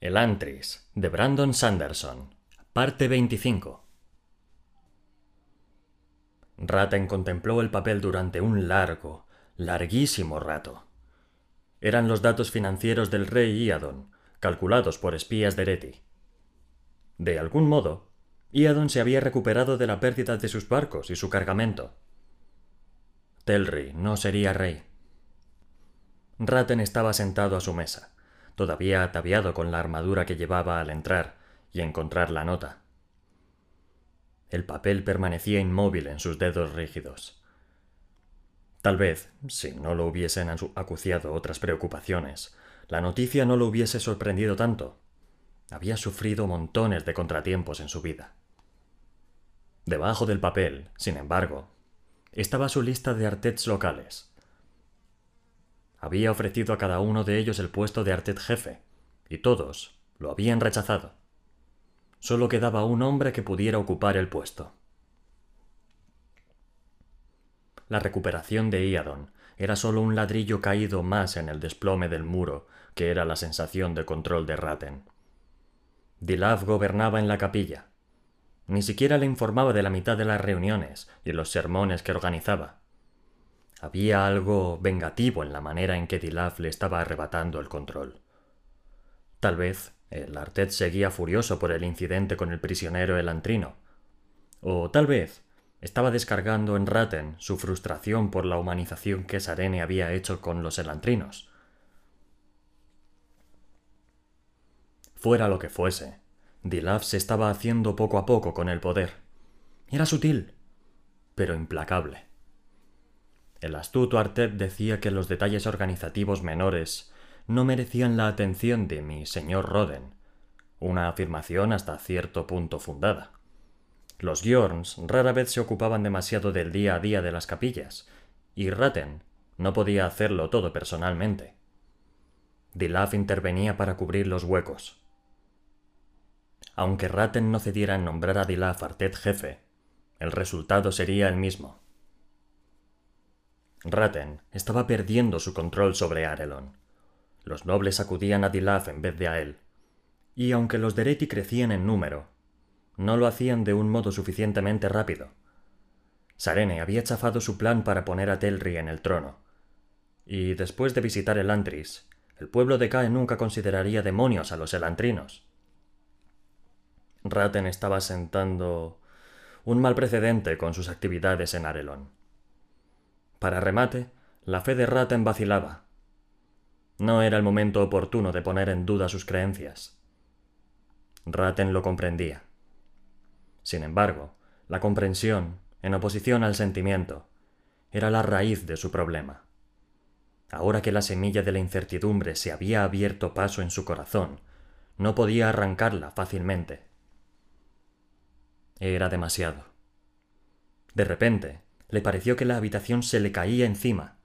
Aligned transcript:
El 0.00 0.16
Antris, 0.16 0.88
de 0.94 1.10
Brandon 1.10 1.52
Sanderson. 1.52 2.34
Parte 2.72 3.06
25. 3.06 3.84
Ratten 6.56 7.06
contempló 7.06 7.60
el 7.60 7.70
papel 7.70 8.00
durante 8.00 8.40
un 8.40 8.66
largo, 8.66 9.26
larguísimo 9.58 10.40
rato. 10.40 10.86
Eran 11.82 12.08
los 12.08 12.22
datos 12.22 12.50
financieros 12.50 13.10
del 13.10 13.26
rey 13.26 13.66
Iadon, 13.66 14.10
calculados 14.38 14.96
por 14.96 15.14
espías 15.14 15.54
de 15.54 15.66
Reti. 15.66 16.00
De 17.18 17.38
algún 17.38 17.68
modo, 17.68 18.08
Iadon 18.52 18.88
se 18.88 19.02
había 19.02 19.20
recuperado 19.20 19.76
de 19.76 19.86
la 19.86 20.00
pérdida 20.00 20.38
de 20.38 20.48
sus 20.48 20.66
barcos 20.66 21.10
y 21.10 21.16
su 21.16 21.28
cargamento. 21.28 21.92
Telri 23.44 23.92
no 23.92 24.16
sería 24.16 24.54
rey. 24.54 24.82
Ratten 26.38 26.80
estaba 26.80 27.12
sentado 27.12 27.54
a 27.54 27.60
su 27.60 27.74
mesa 27.74 28.14
todavía 28.60 29.02
ataviado 29.02 29.54
con 29.54 29.70
la 29.70 29.80
armadura 29.80 30.26
que 30.26 30.36
llevaba 30.36 30.82
al 30.82 30.90
entrar 30.90 31.38
y 31.72 31.80
encontrar 31.80 32.30
la 32.30 32.44
nota. 32.44 32.82
El 34.50 34.66
papel 34.66 35.02
permanecía 35.02 35.60
inmóvil 35.60 36.08
en 36.08 36.20
sus 36.20 36.38
dedos 36.38 36.74
rígidos. 36.74 37.42
Tal 38.82 38.98
vez, 38.98 39.30
si 39.48 39.72
no 39.72 39.94
lo 39.94 40.04
hubiesen 40.06 40.50
acuciado 40.50 41.32
otras 41.32 41.58
preocupaciones, 41.58 42.54
la 42.86 43.00
noticia 43.00 43.46
no 43.46 43.56
lo 43.56 43.64
hubiese 43.64 43.98
sorprendido 43.98 44.56
tanto. 44.56 44.98
Había 45.70 45.96
sufrido 45.96 46.46
montones 46.46 47.06
de 47.06 47.14
contratiempos 47.14 47.80
en 47.80 47.88
su 47.88 48.02
vida. 48.02 48.34
Debajo 49.86 50.26
del 50.26 50.38
papel, 50.38 50.90
sin 50.98 51.16
embargo, 51.16 51.70
estaba 52.32 52.68
su 52.68 52.82
lista 52.82 53.14
de 53.14 53.26
artets 53.26 53.66
locales, 53.66 54.29
había 56.00 56.30
ofrecido 56.30 56.72
a 56.72 56.78
cada 56.78 57.00
uno 57.00 57.24
de 57.24 57.38
ellos 57.38 57.58
el 57.58 57.68
puesto 57.68 58.04
de 58.04 58.12
artet 58.12 58.38
jefe, 58.38 58.80
y 59.28 59.38
todos 59.38 60.00
lo 60.18 60.30
habían 60.30 60.60
rechazado. 60.60 61.12
Solo 62.18 62.48
quedaba 62.48 62.84
un 62.84 63.02
hombre 63.02 63.32
que 63.32 63.42
pudiera 63.42 63.78
ocupar 63.78 64.16
el 64.16 64.28
puesto. 64.28 64.72
La 67.88 67.98
recuperación 67.98 68.70
de 68.70 68.88
Iadon 68.88 69.30
era 69.56 69.76
solo 69.76 70.00
un 70.00 70.14
ladrillo 70.14 70.60
caído 70.60 71.02
más 71.02 71.36
en 71.36 71.48
el 71.48 71.60
desplome 71.60 72.08
del 72.08 72.24
muro, 72.24 72.66
que 72.94 73.10
era 73.10 73.24
la 73.24 73.36
sensación 73.36 73.94
de 73.94 74.04
control 74.04 74.46
de 74.46 74.56
Ratten. 74.56 75.02
Dilav 76.20 76.64
gobernaba 76.64 77.18
en 77.18 77.28
la 77.28 77.38
capilla. 77.38 77.86
Ni 78.66 78.82
siquiera 78.82 79.18
le 79.18 79.26
informaba 79.26 79.72
de 79.72 79.82
la 79.82 79.90
mitad 79.90 80.16
de 80.16 80.24
las 80.24 80.40
reuniones 80.40 81.10
y 81.24 81.32
los 81.32 81.50
sermones 81.50 82.02
que 82.02 82.12
organizaba. 82.12 82.80
Había 83.80 84.26
algo 84.26 84.78
vengativo 84.78 85.42
en 85.42 85.52
la 85.52 85.62
manera 85.62 85.96
en 85.96 86.06
que 86.06 86.18
Dilaf 86.18 86.60
le 86.60 86.68
estaba 86.68 87.00
arrebatando 87.00 87.60
el 87.60 87.68
control. 87.68 88.20
Tal 89.40 89.56
vez 89.56 89.94
el 90.10 90.36
Artet 90.36 90.70
seguía 90.70 91.10
furioso 91.10 91.58
por 91.58 91.72
el 91.72 91.84
incidente 91.84 92.36
con 92.36 92.52
el 92.52 92.60
prisionero 92.60 93.18
elantrino. 93.18 93.76
O 94.60 94.90
tal 94.90 95.06
vez 95.06 95.42
estaba 95.80 96.10
descargando 96.10 96.76
en 96.76 96.86
Ratten 96.86 97.36
su 97.38 97.56
frustración 97.56 98.30
por 98.30 98.44
la 98.44 98.58
humanización 98.58 99.24
que 99.24 99.40
Sarene 99.40 99.80
había 99.80 100.12
hecho 100.12 100.42
con 100.42 100.62
los 100.62 100.78
elantrinos. 100.78 101.48
Fuera 105.14 105.48
lo 105.48 105.58
que 105.58 105.70
fuese, 105.70 106.20
Dilaf 106.62 107.02
se 107.02 107.16
estaba 107.16 107.48
haciendo 107.48 107.96
poco 107.96 108.18
a 108.18 108.26
poco 108.26 108.52
con 108.52 108.68
el 108.68 108.80
poder. 108.80 109.14
Era 109.88 110.04
sutil, 110.04 110.54
pero 111.34 111.54
implacable. 111.54 112.29
El 113.60 113.74
astuto 113.74 114.18
Artet 114.18 114.52
decía 114.52 115.00
que 115.00 115.10
los 115.10 115.28
detalles 115.28 115.66
organizativos 115.66 116.42
menores 116.42 117.12
no 117.46 117.64
merecían 117.64 118.16
la 118.16 118.28
atención 118.28 118.88
de 118.88 119.02
mi 119.02 119.26
señor 119.26 119.68
Roden, 119.68 120.14
una 120.78 121.08
afirmación 121.08 121.72
hasta 121.72 121.98
cierto 121.98 122.46
punto 122.46 122.78
fundada. 122.78 123.32
Los 124.18 124.42
Jorns 124.44 124.96
rara 125.06 125.32
vez 125.32 125.50
se 125.50 125.60
ocupaban 125.60 126.02
demasiado 126.02 126.52
del 126.52 126.72
día 126.72 126.94
a 126.94 127.00
día 127.00 127.22
de 127.22 127.32
las 127.32 127.46
capillas, 127.46 128.08
y 128.54 128.70
Ratten 128.70 129.22
no 129.58 129.72
podía 129.72 130.06
hacerlo 130.06 130.48
todo 130.48 130.72
personalmente. 130.72 131.54
Dilaf 132.72 133.14
intervenía 133.14 133.76
para 133.76 133.96
cubrir 133.96 134.26
los 134.26 134.44
huecos. 134.44 135.02
Aunque 136.76 137.08
Ratten 137.08 137.50
no 137.50 137.58
cediera 137.58 137.96
en 137.96 138.04
nombrar 138.04 138.38
a 138.38 138.44
Dilaf 138.44 138.82
Artet 138.82 139.16
jefe, 139.16 139.60
el 140.18 140.32
resultado 140.32 140.92
sería 140.92 141.28
el 141.28 141.36
mismo. 141.36 141.80
Ratten 143.84 144.42
estaba 144.52 144.86
perdiendo 144.86 145.40
su 145.40 145.54
control 145.54 145.94
sobre 145.94 146.26
Arelon. 146.26 146.76
Los 147.44 147.64
nobles 147.64 147.98
acudían 147.98 148.44
a 148.44 148.50
Dilaf 148.50 148.88
en 148.88 149.00
vez 149.00 149.18
de 149.18 149.28
a 149.28 149.40
él. 149.40 149.56
Y 150.34 150.52
aunque 150.52 150.78
los 150.78 150.94
Dereti 150.94 151.26
crecían 151.26 151.72
en 151.72 151.86
número, 151.86 152.28
no 152.96 153.16
lo 153.16 153.26
hacían 153.26 153.64
de 153.64 153.72
un 153.72 153.88
modo 153.88 154.12
suficientemente 154.12 154.88
rápido. 154.88 155.30
Sarene 156.36 156.80
había 156.80 157.02
chafado 157.02 157.40
su 157.40 157.56
plan 157.56 157.82
para 157.82 158.04
poner 158.04 158.30
a 158.30 158.38
Telri 158.38 158.76
en 158.76 158.88
el 158.88 159.00
trono. 159.00 159.38
Y 160.26 160.54
después 160.54 160.94
de 160.94 161.00
visitar 161.00 161.38
el 161.38 161.50
Antris, 161.50 162.06
el 162.38 162.48
pueblo 162.48 162.78
de 162.78 162.88
Cae 162.88 163.08
nunca 163.08 163.36
consideraría 163.36 164.02
demonios 164.02 164.52
a 164.52 164.56
los 164.56 164.72
elantrinos. 164.74 165.46
Ratten 167.24 167.66
estaba 167.66 168.00
sentando 168.00 169.00
un 169.64 169.80
mal 169.80 169.94
precedente 169.94 170.56
con 170.56 170.72
sus 170.72 170.88
actividades 170.88 171.54
en 171.54 171.66
Arelon. 171.66 172.19
Para 173.40 173.58
remate, 173.58 174.10
la 174.44 174.60
fe 174.60 174.74
de 174.74 174.84
Ratten 174.84 175.24
vacilaba. 175.24 175.86
No 176.98 177.22
era 177.22 177.38
el 177.38 177.42
momento 177.42 177.82
oportuno 177.82 178.32
de 178.32 178.42
poner 178.42 178.68
en 178.68 178.84
duda 178.84 179.08
sus 179.08 179.24
creencias. 179.24 179.98
Ratten 181.24 181.72
lo 181.72 181.80
comprendía. 181.80 182.42
Sin 183.62 183.82
embargo, 183.82 184.34
la 184.68 184.80
comprensión, 184.80 185.58
en 185.80 185.94
oposición 185.94 186.44
al 186.44 186.54
sentimiento, 186.54 187.28
era 187.90 188.10
la 188.10 188.20
raíz 188.20 188.66
de 188.66 188.76
su 188.76 188.90
problema. 188.90 189.44
Ahora 190.50 190.82
que 190.82 190.92
la 190.92 191.00
semilla 191.00 191.42
de 191.42 191.52
la 191.52 191.60
incertidumbre 191.60 192.36
se 192.36 192.52
había 192.52 192.84
abierto 192.84 193.32
paso 193.32 193.62
en 193.62 193.70
su 193.70 193.86
corazón, 193.86 194.40
no 194.98 195.14
podía 195.14 195.48
arrancarla 195.48 196.10
fácilmente. 196.10 196.82
Era 198.80 199.08
demasiado. 199.08 199.64
De 200.92 201.04
repente, 201.04 201.69
le 201.90 202.00
pareció 202.00 202.36
que 202.36 202.44
la 202.44 202.56
habitación 202.56 203.02
se 203.02 203.20
le 203.20 203.32
caía 203.32 203.66
encima. 203.66 204.18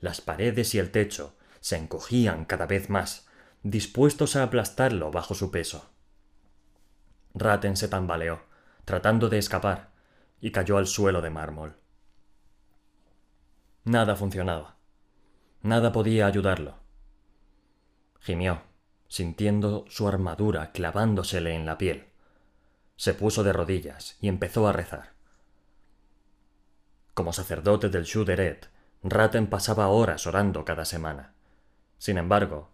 Las 0.00 0.20
paredes 0.20 0.74
y 0.74 0.78
el 0.78 0.90
techo 0.90 1.36
se 1.60 1.76
encogían 1.76 2.44
cada 2.44 2.66
vez 2.66 2.90
más, 2.90 3.26
dispuestos 3.62 4.36
a 4.36 4.42
aplastarlo 4.42 5.10
bajo 5.10 5.34
su 5.34 5.50
peso. 5.50 5.90
Ratten 7.34 7.76
se 7.76 7.88
tambaleó, 7.88 8.42
tratando 8.84 9.28
de 9.28 9.38
escapar, 9.38 9.90
y 10.40 10.50
cayó 10.50 10.76
al 10.76 10.86
suelo 10.86 11.22
de 11.22 11.30
mármol. 11.30 11.76
Nada 13.84 14.14
funcionaba. 14.16 14.76
Nada 15.62 15.92
podía 15.92 16.26
ayudarlo. 16.26 16.78
Gimió, 18.20 18.62
sintiendo 19.08 19.84
su 19.88 20.08
armadura 20.08 20.72
clavándosele 20.72 21.54
en 21.54 21.66
la 21.66 21.78
piel. 21.78 22.08
Se 22.96 23.14
puso 23.14 23.42
de 23.42 23.52
rodillas 23.52 24.16
y 24.20 24.28
empezó 24.28 24.68
a 24.68 24.72
rezar. 24.72 25.14
Como 27.14 27.32
sacerdote 27.32 27.90
del 27.90 28.02
Shuderet, 28.02 28.68
Ratten 29.04 29.46
pasaba 29.46 29.86
horas 29.86 30.26
orando 30.26 30.64
cada 30.64 30.84
semana. 30.84 31.32
Sin 31.96 32.18
embargo, 32.18 32.70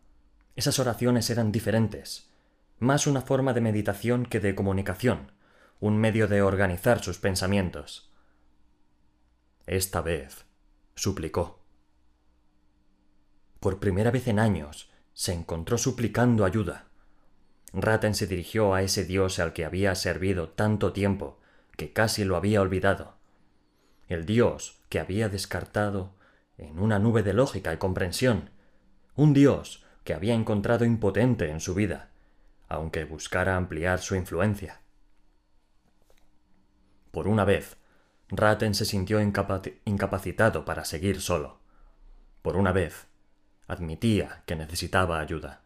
esas 0.56 0.78
oraciones 0.78 1.28
eran 1.28 1.52
diferentes, 1.52 2.30
más 2.78 3.06
una 3.06 3.20
forma 3.20 3.52
de 3.52 3.60
meditación 3.60 4.24
que 4.24 4.40
de 4.40 4.54
comunicación, 4.54 5.32
un 5.78 5.98
medio 5.98 6.26
de 6.26 6.40
organizar 6.40 7.04
sus 7.04 7.18
pensamientos. 7.18 8.10
Esta 9.66 10.00
vez, 10.00 10.46
suplicó. 10.94 11.60
Por 13.60 13.78
primera 13.78 14.10
vez 14.10 14.26
en 14.26 14.38
años, 14.38 14.90
se 15.12 15.34
encontró 15.34 15.76
suplicando 15.76 16.46
ayuda. 16.46 16.86
Ratten 17.74 18.14
se 18.14 18.26
dirigió 18.26 18.72
a 18.72 18.80
ese 18.80 19.04
dios 19.04 19.38
al 19.38 19.52
que 19.52 19.66
había 19.66 19.94
servido 19.94 20.48
tanto 20.48 20.94
tiempo 20.94 21.38
que 21.76 21.92
casi 21.92 22.24
lo 22.24 22.36
había 22.36 22.62
olvidado 22.62 23.19
el 24.10 24.26
Dios 24.26 24.80
que 24.88 24.98
había 24.98 25.28
descartado 25.28 26.12
en 26.58 26.80
una 26.80 26.98
nube 26.98 27.22
de 27.22 27.32
lógica 27.32 27.72
y 27.72 27.76
comprensión, 27.76 28.50
un 29.14 29.32
Dios 29.32 29.84
que 30.02 30.14
había 30.14 30.34
encontrado 30.34 30.84
impotente 30.84 31.48
en 31.48 31.60
su 31.60 31.74
vida, 31.74 32.10
aunque 32.68 33.04
buscara 33.04 33.56
ampliar 33.56 34.00
su 34.00 34.16
influencia. 34.16 34.80
Por 37.12 37.28
una 37.28 37.44
vez, 37.44 37.76
Ratten 38.28 38.74
se 38.74 38.84
sintió 38.84 39.20
incapacitado 39.20 40.64
para 40.64 40.84
seguir 40.84 41.20
solo. 41.20 41.60
Por 42.42 42.56
una 42.56 42.72
vez, 42.72 43.06
admitía 43.68 44.42
que 44.44 44.56
necesitaba 44.56 45.20
ayuda. 45.20 45.62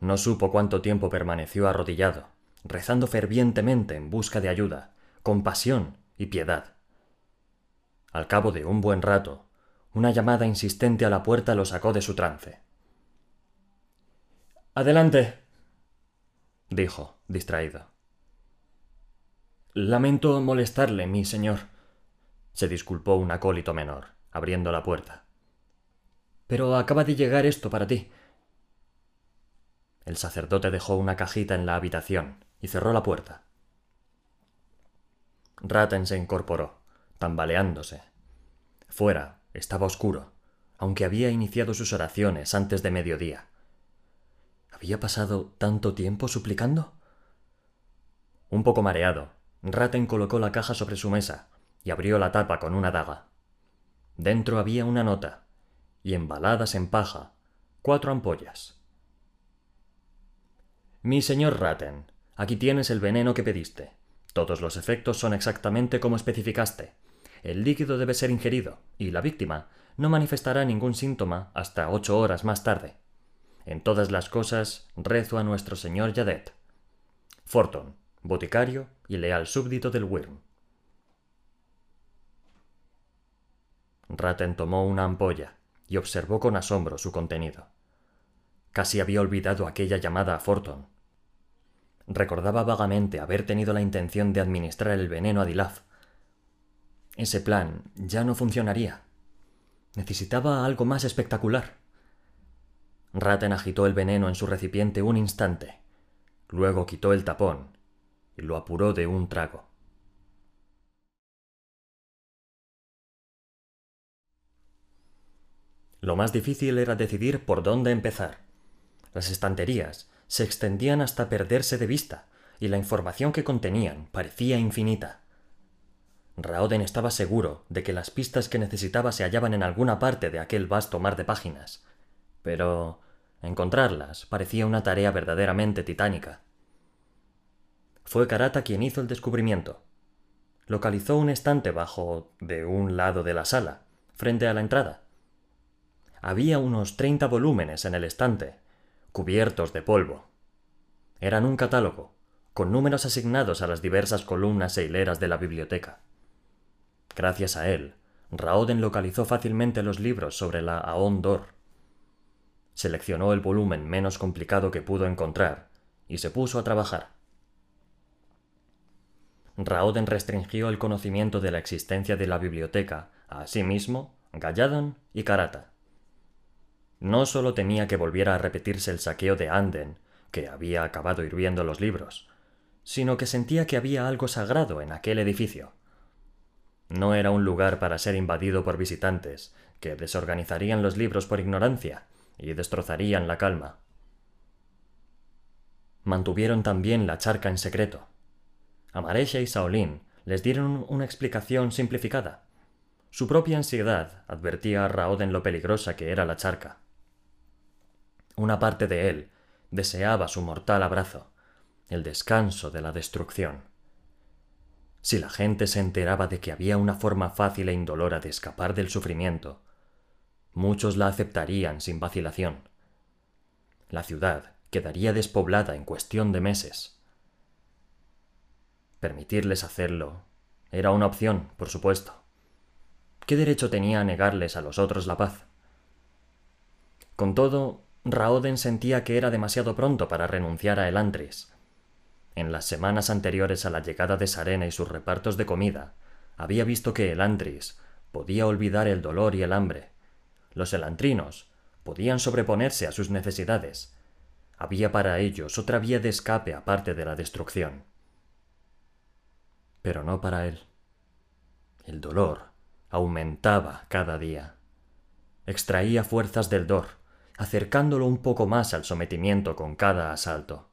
No 0.00 0.16
supo 0.16 0.50
cuánto 0.50 0.80
tiempo 0.80 1.10
permaneció 1.10 1.68
arrodillado, 1.68 2.28
rezando 2.64 3.06
fervientemente 3.06 3.96
en 3.96 4.08
busca 4.08 4.40
de 4.40 4.48
ayuda, 4.48 4.94
compasión 5.22 6.00
y 6.20 6.26
piedad. 6.26 6.76
Al 8.12 8.26
cabo 8.26 8.52
de 8.52 8.66
un 8.66 8.82
buen 8.82 9.00
rato, 9.00 9.46
una 9.94 10.10
llamada 10.10 10.44
insistente 10.44 11.06
a 11.06 11.08
la 11.08 11.22
puerta 11.22 11.54
lo 11.54 11.64
sacó 11.64 11.94
de 11.94 12.02
su 12.02 12.14
trance. 12.14 12.60
Adelante, 14.74 15.38
dijo, 16.68 17.16
distraído. 17.26 17.86
Lamento 19.72 20.38
molestarle, 20.42 21.06
mi 21.06 21.24
señor, 21.24 21.60
se 22.52 22.68
disculpó 22.68 23.14
un 23.14 23.30
acólito 23.30 23.72
menor, 23.72 24.08
abriendo 24.30 24.72
la 24.72 24.82
puerta. 24.82 25.24
Pero 26.46 26.76
acaba 26.76 27.04
de 27.04 27.14
llegar 27.14 27.46
esto 27.46 27.70
para 27.70 27.86
ti. 27.86 28.10
El 30.04 30.18
sacerdote 30.18 30.70
dejó 30.70 30.96
una 30.96 31.16
cajita 31.16 31.54
en 31.54 31.64
la 31.64 31.76
habitación 31.76 32.44
y 32.60 32.68
cerró 32.68 32.92
la 32.92 33.02
puerta. 33.02 33.44
Ratten 35.62 36.06
se 36.06 36.16
incorporó, 36.16 36.80
tambaleándose. 37.18 38.02
Fuera 38.88 39.40
estaba 39.52 39.86
oscuro, 39.86 40.32
aunque 40.78 41.04
había 41.04 41.30
iniciado 41.30 41.74
sus 41.74 41.92
oraciones 41.92 42.54
antes 42.54 42.82
de 42.82 42.90
mediodía. 42.90 43.48
¿Había 44.72 45.00
pasado 45.00 45.54
tanto 45.58 45.94
tiempo 45.94 46.28
suplicando? 46.28 46.94
Un 48.48 48.64
poco 48.64 48.82
mareado, 48.82 49.32
Ratten 49.62 50.06
colocó 50.06 50.38
la 50.38 50.52
caja 50.52 50.74
sobre 50.74 50.96
su 50.96 51.10
mesa 51.10 51.48
y 51.84 51.90
abrió 51.90 52.18
la 52.18 52.32
tapa 52.32 52.58
con 52.58 52.74
una 52.74 52.90
daga. 52.90 53.26
Dentro 54.16 54.58
había 54.58 54.84
una 54.84 55.04
nota, 55.04 55.44
y 56.02 56.14
embaladas 56.14 56.74
en 56.74 56.88
paja, 56.88 57.32
cuatro 57.82 58.10
ampollas. 58.12 58.80
Mi 61.02 61.22
señor 61.22 61.60
Ratten, 61.60 62.10
aquí 62.36 62.56
tienes 62.56 62.90
el 62.90 63.00
veneno 63.00 63.34
que 63.34 63.42
pediste. 63.42 63.99
Todos 64.32 64.60
los 64.60 64.76
efectos 64.76 65.18
son 65.18 65.34
exactamente 65.34 66.00
como 66.00 66.16
especificaste. 66.16 66.94
El 67.42 67.64
líquido 67.64 67.98
debe 67.98 68.14
ser 68.14 68.30
ingerido, 68.30 68.78
y 68.98 69.10
la 69.10 69.20
víctima 69.20 69.68
no 69.96 70.08
manifestará 70.08 70.64
ningún 70.64 70.94
síntoma 70.94 71.50
hasta 71.54 71.90
ocho 71.90 72.18
horas 72.18 72.44
más 72.44 72.62
tarde. 72.62 72.96
En 73.66 73.82
todas 73.82 74.10
las 74.10 74.28
cosas 74.28 74.88
rezo 74.96 75.38
a 75.38 75.44
nuestro 75.44 75.76
señor 75.76 76.12
Yadet. 76.12 76.52
Forton, 77.44 77.96
boticario 78.22 78.88
y 79.08 79.16
leal 79.16 79.46
súbdito 79.46 79.90
del 79.90 80.04
Wyrm. 80.04 80.40
Ratten 84.08 84.56
tomó 84.56 84.86
una 84.86 85.04
ampolla 85.04 85.56
y 85.88 85.96
observó 85.96 86.40
con 86.40 86.56
asombro 86.56 86.98
su 86.98 87.12
contenido. 87.12 87.66
Casi 88.72 89.00
había 89.00 89.20
olvidado 89.20 89.66
aquella 89.66 89.96
llamada 89.96 90.34
a 90.34 90.40
Forton. 90.40 90.86
Recordaba 92.12 92.64
vagamente 92.64 93.20
haber 93.20 93.46
tenido 93.46 93.72
la 93.72 93.80
intención 93.80 94.32
de 94.32 94.40
administrar 94.40 94.98
el 94.98 95.08
veneno 95.08 95.40
a 95.40 95.44
Dilaf. 95.44 95.82
Ese 97.14 97.40
plan 97.40 97.84
ya 97.94 98.24
no 98.24 98.34
funcionaría. 98.34 99.02
Necesitaba 99.94 100.66
algo 100.66 100.84
más 100.84 101.04
espectacular. 101.04 101.76
Ratten 103.12 103.52
agitó 103.52 103.86
el 103.86 103.94
veneno 103.94 104.28
en 104.28 104.34
su 104.34 104.48
recipiente 104.48 105.02
un 105.02 105.16
instante. 105.16 105.78
Luego 106.48 106.84
quitó 106.84 107.12
el 107.12 107.22
tapón 107.24 107.78
y 108.36 108.42
lo 108.42 108.56
apuró 108.56 108.92
de 108.92 109.06
un 109.06 109.28
trago. 109.28 109.68
Lo 116.00 116.16
más 116.16 116.32
difícil 116.32 116.78
era 116.78 116.96
decidir 116.96 117.44
por 117.44 117.62
dónde 117.62 117.92
empezar. 117.92 118.38
Las 119.14 119.30
estanterías 119.30 120.10
se 120.30 120.44
extendían 120.44 121.00
hasta 121.00 121.28
perderse 121.28 121.76
de 121.76 121.88
vista, 121.88 122.26
y 122.60 122.68
la 122.68 122.76
información 122.76 123.32
que 123.32 123.42
contenían 123.42 124.06
parecía 124.12 124.58
infinita. 124.58 125.22
Raoden 126.36 126.82
estaba 126.82 127.10
seguro 127.10 127.64
de 127.68 127.82
que 127.82 127.92
las 127.92 128.12
pistas 128.12 128.48
que 128.48 128.60
necesitaba 128.60 129.10
se 129.10 129.24
hallaban 129.24 129.54
en 129.54 129.64
alguna 129.64 129.98
parte 129.98 130.30
de 130.30 130.38
aquel 130.38 130.68
vasto 130.68 131.00
mar 131.00 131.16
de 131.16 131.24
páginas, 131.24 131.82
pero 132.42 133.00
encontrarlas 133.42 134.24
parecía 134.24 134.66
una 134.66 134.84
tarea 134.84 135.10
verdaderamente 135.10 135.82
titánica. 135.82 136.42
Fue 138.04 138.28
Karata 138.28 138.62
quien 138.62 138.84
hizo 138.84 139.00
el 139.00 139.08
descubrimiento. 139.08 139.82
Localizó 140.68 141.16
un 141.16 141.28
estante 141.28 141.72
bajo 141.72 142.30
de 142.38 142.64
un 142.64 142.96
lado 142.96 143.24
de 143.24 143.34
la 143.34 143.44
sala, 143.44 143.82
frente 144.14 144.46
a 144.46 144.54
la 144.54 144.60
entrada. 144.60 145.02
Había 146.22 146.60
unos 146.60 146.96
treinta 146.96 147.26
volúmenes 147.26 147.84
en 147.84 147.96
el 147.96 148.04
estante, 148.04 148.59
cubiertos 149.12 149.72
de 149.72 149.82
polvo. 149.82 150.26
Eran 151.20 151.44
un 151.44 151.56
catálogo, 151.56 152.14
con 152.54 152.72
números 152.72 153.04
asignados 153.06 153.62
a 153.62 153.66
las 153.66 153.82
diversas 153.82 154.24
columnas 154.24 154.76
e 154.78 154.84
hileras 154.84 155.20
de 155.20 155.28
la 155.28 155.36
biblioteca. 155.36 156.00
Gracias 157.16 157.56
a 157.56 157.68
él, 157.68 157.94
Raoden 158.30 158.80
localizó 158.80 159.24
fácilmente 159.24 159.82
los 159.82 159.98
libros 159.98 160.36
sobre 160.36 160.62
la 160.62 160.78
Aon 160.78 161.22
Dor. 161.22 161.48
Seleccionó 162.74 163.32
el 163.32 163.40
volumen 163.40 163.88
menos 163.88 164.18
complicado 164.18 164.70
que 164.70 164.82
pudo 164.82 165.06
encontrar 165.06 165.68
y 166.08 166.18
se 166.18 166.30
puso 166.30 166.58
a 166.58 166.64
trabajar. 166.64 167.10
Raoden 169.56 170.06
restringió 170.06 170.68
el 170.68 170.78
conocimiento 170.78 171.40
de 171.40 171.50
la 171.50 171.58
existencia 171.58 172.16
de 172.16 172.26
la 172.26 172.38
biblioteca 172.38 173.10
a 173.28 173.46
sí 173.46 173.62
mismo, 173.62 174.14
Galladon 174.32 174.96
y 175.12 175.24
Karata. 175.24 175.69
No 177.00 177.24
solo 177.24 177.54
temía 177.54 177.88
que 177.88 177.96
volviera 177.96 178.34
a 178.34 178.38
repetirse 178.38 178.90
el 178.90 178.98
saqueo 178.98 179.34
de 179.34 179.48
Anden, 179.48 179.96
que 180.30 180.48
había 180.48 180.84
acabado 180.84 181.24
hirviendo 181.24 181.64
los 181.64 181.80
libros, 181.80 182.28
sino 182.84 183.16
que 183.16 183.26
sentía 183.26 183.66
que 183.66 183.78
había 183.78 184.06
algo 184.06 184.28
sagrado 184.28 184.82
en 184.82 184.92
aquel 184.92 185.18
edificio. 185.18 185.72
No 186.90 187.14
era 187.14 187.30
un 187.30 187.44
lugar 187.44 187.78
para 187.78 187.98
ser 187.98 188.16
invadido 188.16 188.64
por 188.64 188.76
visitantes, 188.76 189.54
que 189.80 189.96
desorganizarían 189.96 190.82
los 190.82 190.98
libros 190.98 191.26
por 191.26 191.40
ignorancia 191.40 192.04
y 192.36 192.52
destrozarían 192.52 193.26
la 193.26 193.38
calma. 193.38 193.78
Mantuvieron 196.04 196.62
también 196.62 197.06
la 197.06 197.18
charca 197.18 197.48
en 197.48 197.58
secreto. 197.58 198.08
Amarecha 198.92 199.40
y 199.40 199.46
Saolín 199.46 200.02
les 200.26 200.42
dieron 200.42 200.84
una 200.88 201.04
explicación 201.04 201.72
simplificada. 201.72 202.42
Su 203.10 203.26
propia 203.26 203.56
ansiedad 203.56 204.24
advertía 204.28 204.84
a 204.84 204.88
Raoden 204.88 205.32
lo 205.32 205.42
peligrosa 205.42 205.96
que 205.96 206.10
era 206.10 206.24
la 206.24 206.36
charca. 206.36 206.78
Una 208.40 208.58
parte 208.58 208.86
de 208.86 209.10
él 209.10 209.30
deseaba 209.70 210.26
su 210.26 210.40
mortal 210.40 210.82
abrazo, 210.82 211.30
el 211.90 212.02
descanso 212.02 212.70
de 212.70 212.80
la 212.80 212.90
destrucción. 212.90 213.64
Si 215.02 215.18
la 215.18 215.28
gente 215.28 215.66
se 215.66 215.78
enteraba 215.78 216.26
de 216.26 216.40
que 216.40 216.50
había 216.50 216.78
una 216.78 216.94
forma 216.94 217.28
fácil 217.28 217.68
e 217.68 217.74
indolora 217.74 218.18
de 218.18 218.30
escapar 218.30 218.72
del 218.72 218.88
sufrimiento, 218.88 219.60
muchos 220.54 220.96
la 220.96 221.08
aceptarían 221.08 221.82
sin 221.82 222.00
vacilación. 222.00 222.66
La 223.90 224.04
ciudad 224.04 224.54
quedaría 224.70 225.12
despoblada 225.12 225.76
en 225.76 225.84
cuestión 225.84 226.32
de 226.32 226.40
meses. 226.40 226.98
Permitirles 229.00 229.64
hacerlo 229.64 230.22
era 230.72 230.92
una 230.92 231.04
opción, 231.04 231.50
por 231.58 231.68
supuesto. 231.68 232.14
¿Qué 233.26 233.36
derecho 233.36 233.68
tenía 233.68 234.00
a 234.00 234.04
negarles 234.04 234.56
a 234.56 234.62
los 234.62 234.78
otros 234.78 235.06
la 235.06 235.18
paz? 235.18 235.44
Con 237.16 237.34
todo, 237.34 237.84
Raoden 238.04 238.56
sentía 238.56 239.04
que 239.04 239.18
era 239.18 239.30
demasiado 239.30 239.76
pronto 239.76 240.08
para 240.08 240.26
renunciar 240.26 240.80
a 240.80 240.88
Elantris. 240.88 241.52
En 242.34 242.50
las 242.50 242.64
semanas 242.64 243.10
anteriores 243.10 243.66
a 243.66 243.70
la 243.70 243.82
llegada 243.82 244.16
de 244.16 244.26
Sarena 244.26 244.66
y 244.66 244.72
sus 244.72 244.88
repartos 244.88 245.36
de 245.36 245.44
comida, 245.44 245.92
había 246.38 246.64
visto 246.64 246.94
que 246.94 247.12
Elantris 247.12 247.78
podía 248.10 248.46
olvidar 248.46 248.88
el 248.88 249.02
dolor 249.02 249.34
y 249.34 249.42
el 249.42 249.52
hambre. 249.52 249.90
Los 250.54 250.72
elantrinos 250.72 251.50
podían 251.84 252.18
sobreponerse 252.18 252.86
a 252.86 252.92
sus 252.92 253.10
necesidades. 253.10 253.94
Había 254.56 254.92
para 254.92 255.18
ellos 255.18 255.58
otra 255.58 255.78
vía 255.78 256.00
de 256.00 256.08
escape 256.08 256.54
aparte 256.54 256.94
de 256.94 257.04
la 257.04 257.16
destrucción. 257.16 257.84
Pero 259.82 260.04
no 260.04 260.22
para 260.22 260.46
él. 260.46 260.60
El 261.84 262.00
dolor 262.00 262.50
aumentaba 262.88 263.84
cada 263.88 264.18
día. 264.18 264.54
Extraía 265.46 266.04
fuerzas 266.04 266.48
del 266.48 266.66
dor 266.66 266.99
acercándolo 267.40 268.04
un 268.04 268.18
poco 268.18 268.46
más 268.46 268.74
al 268.74 268.84
sometimiento 268.84 269.56
con 269.56 269.74
cada 269.74 270.12
asalto. 270.12 270.68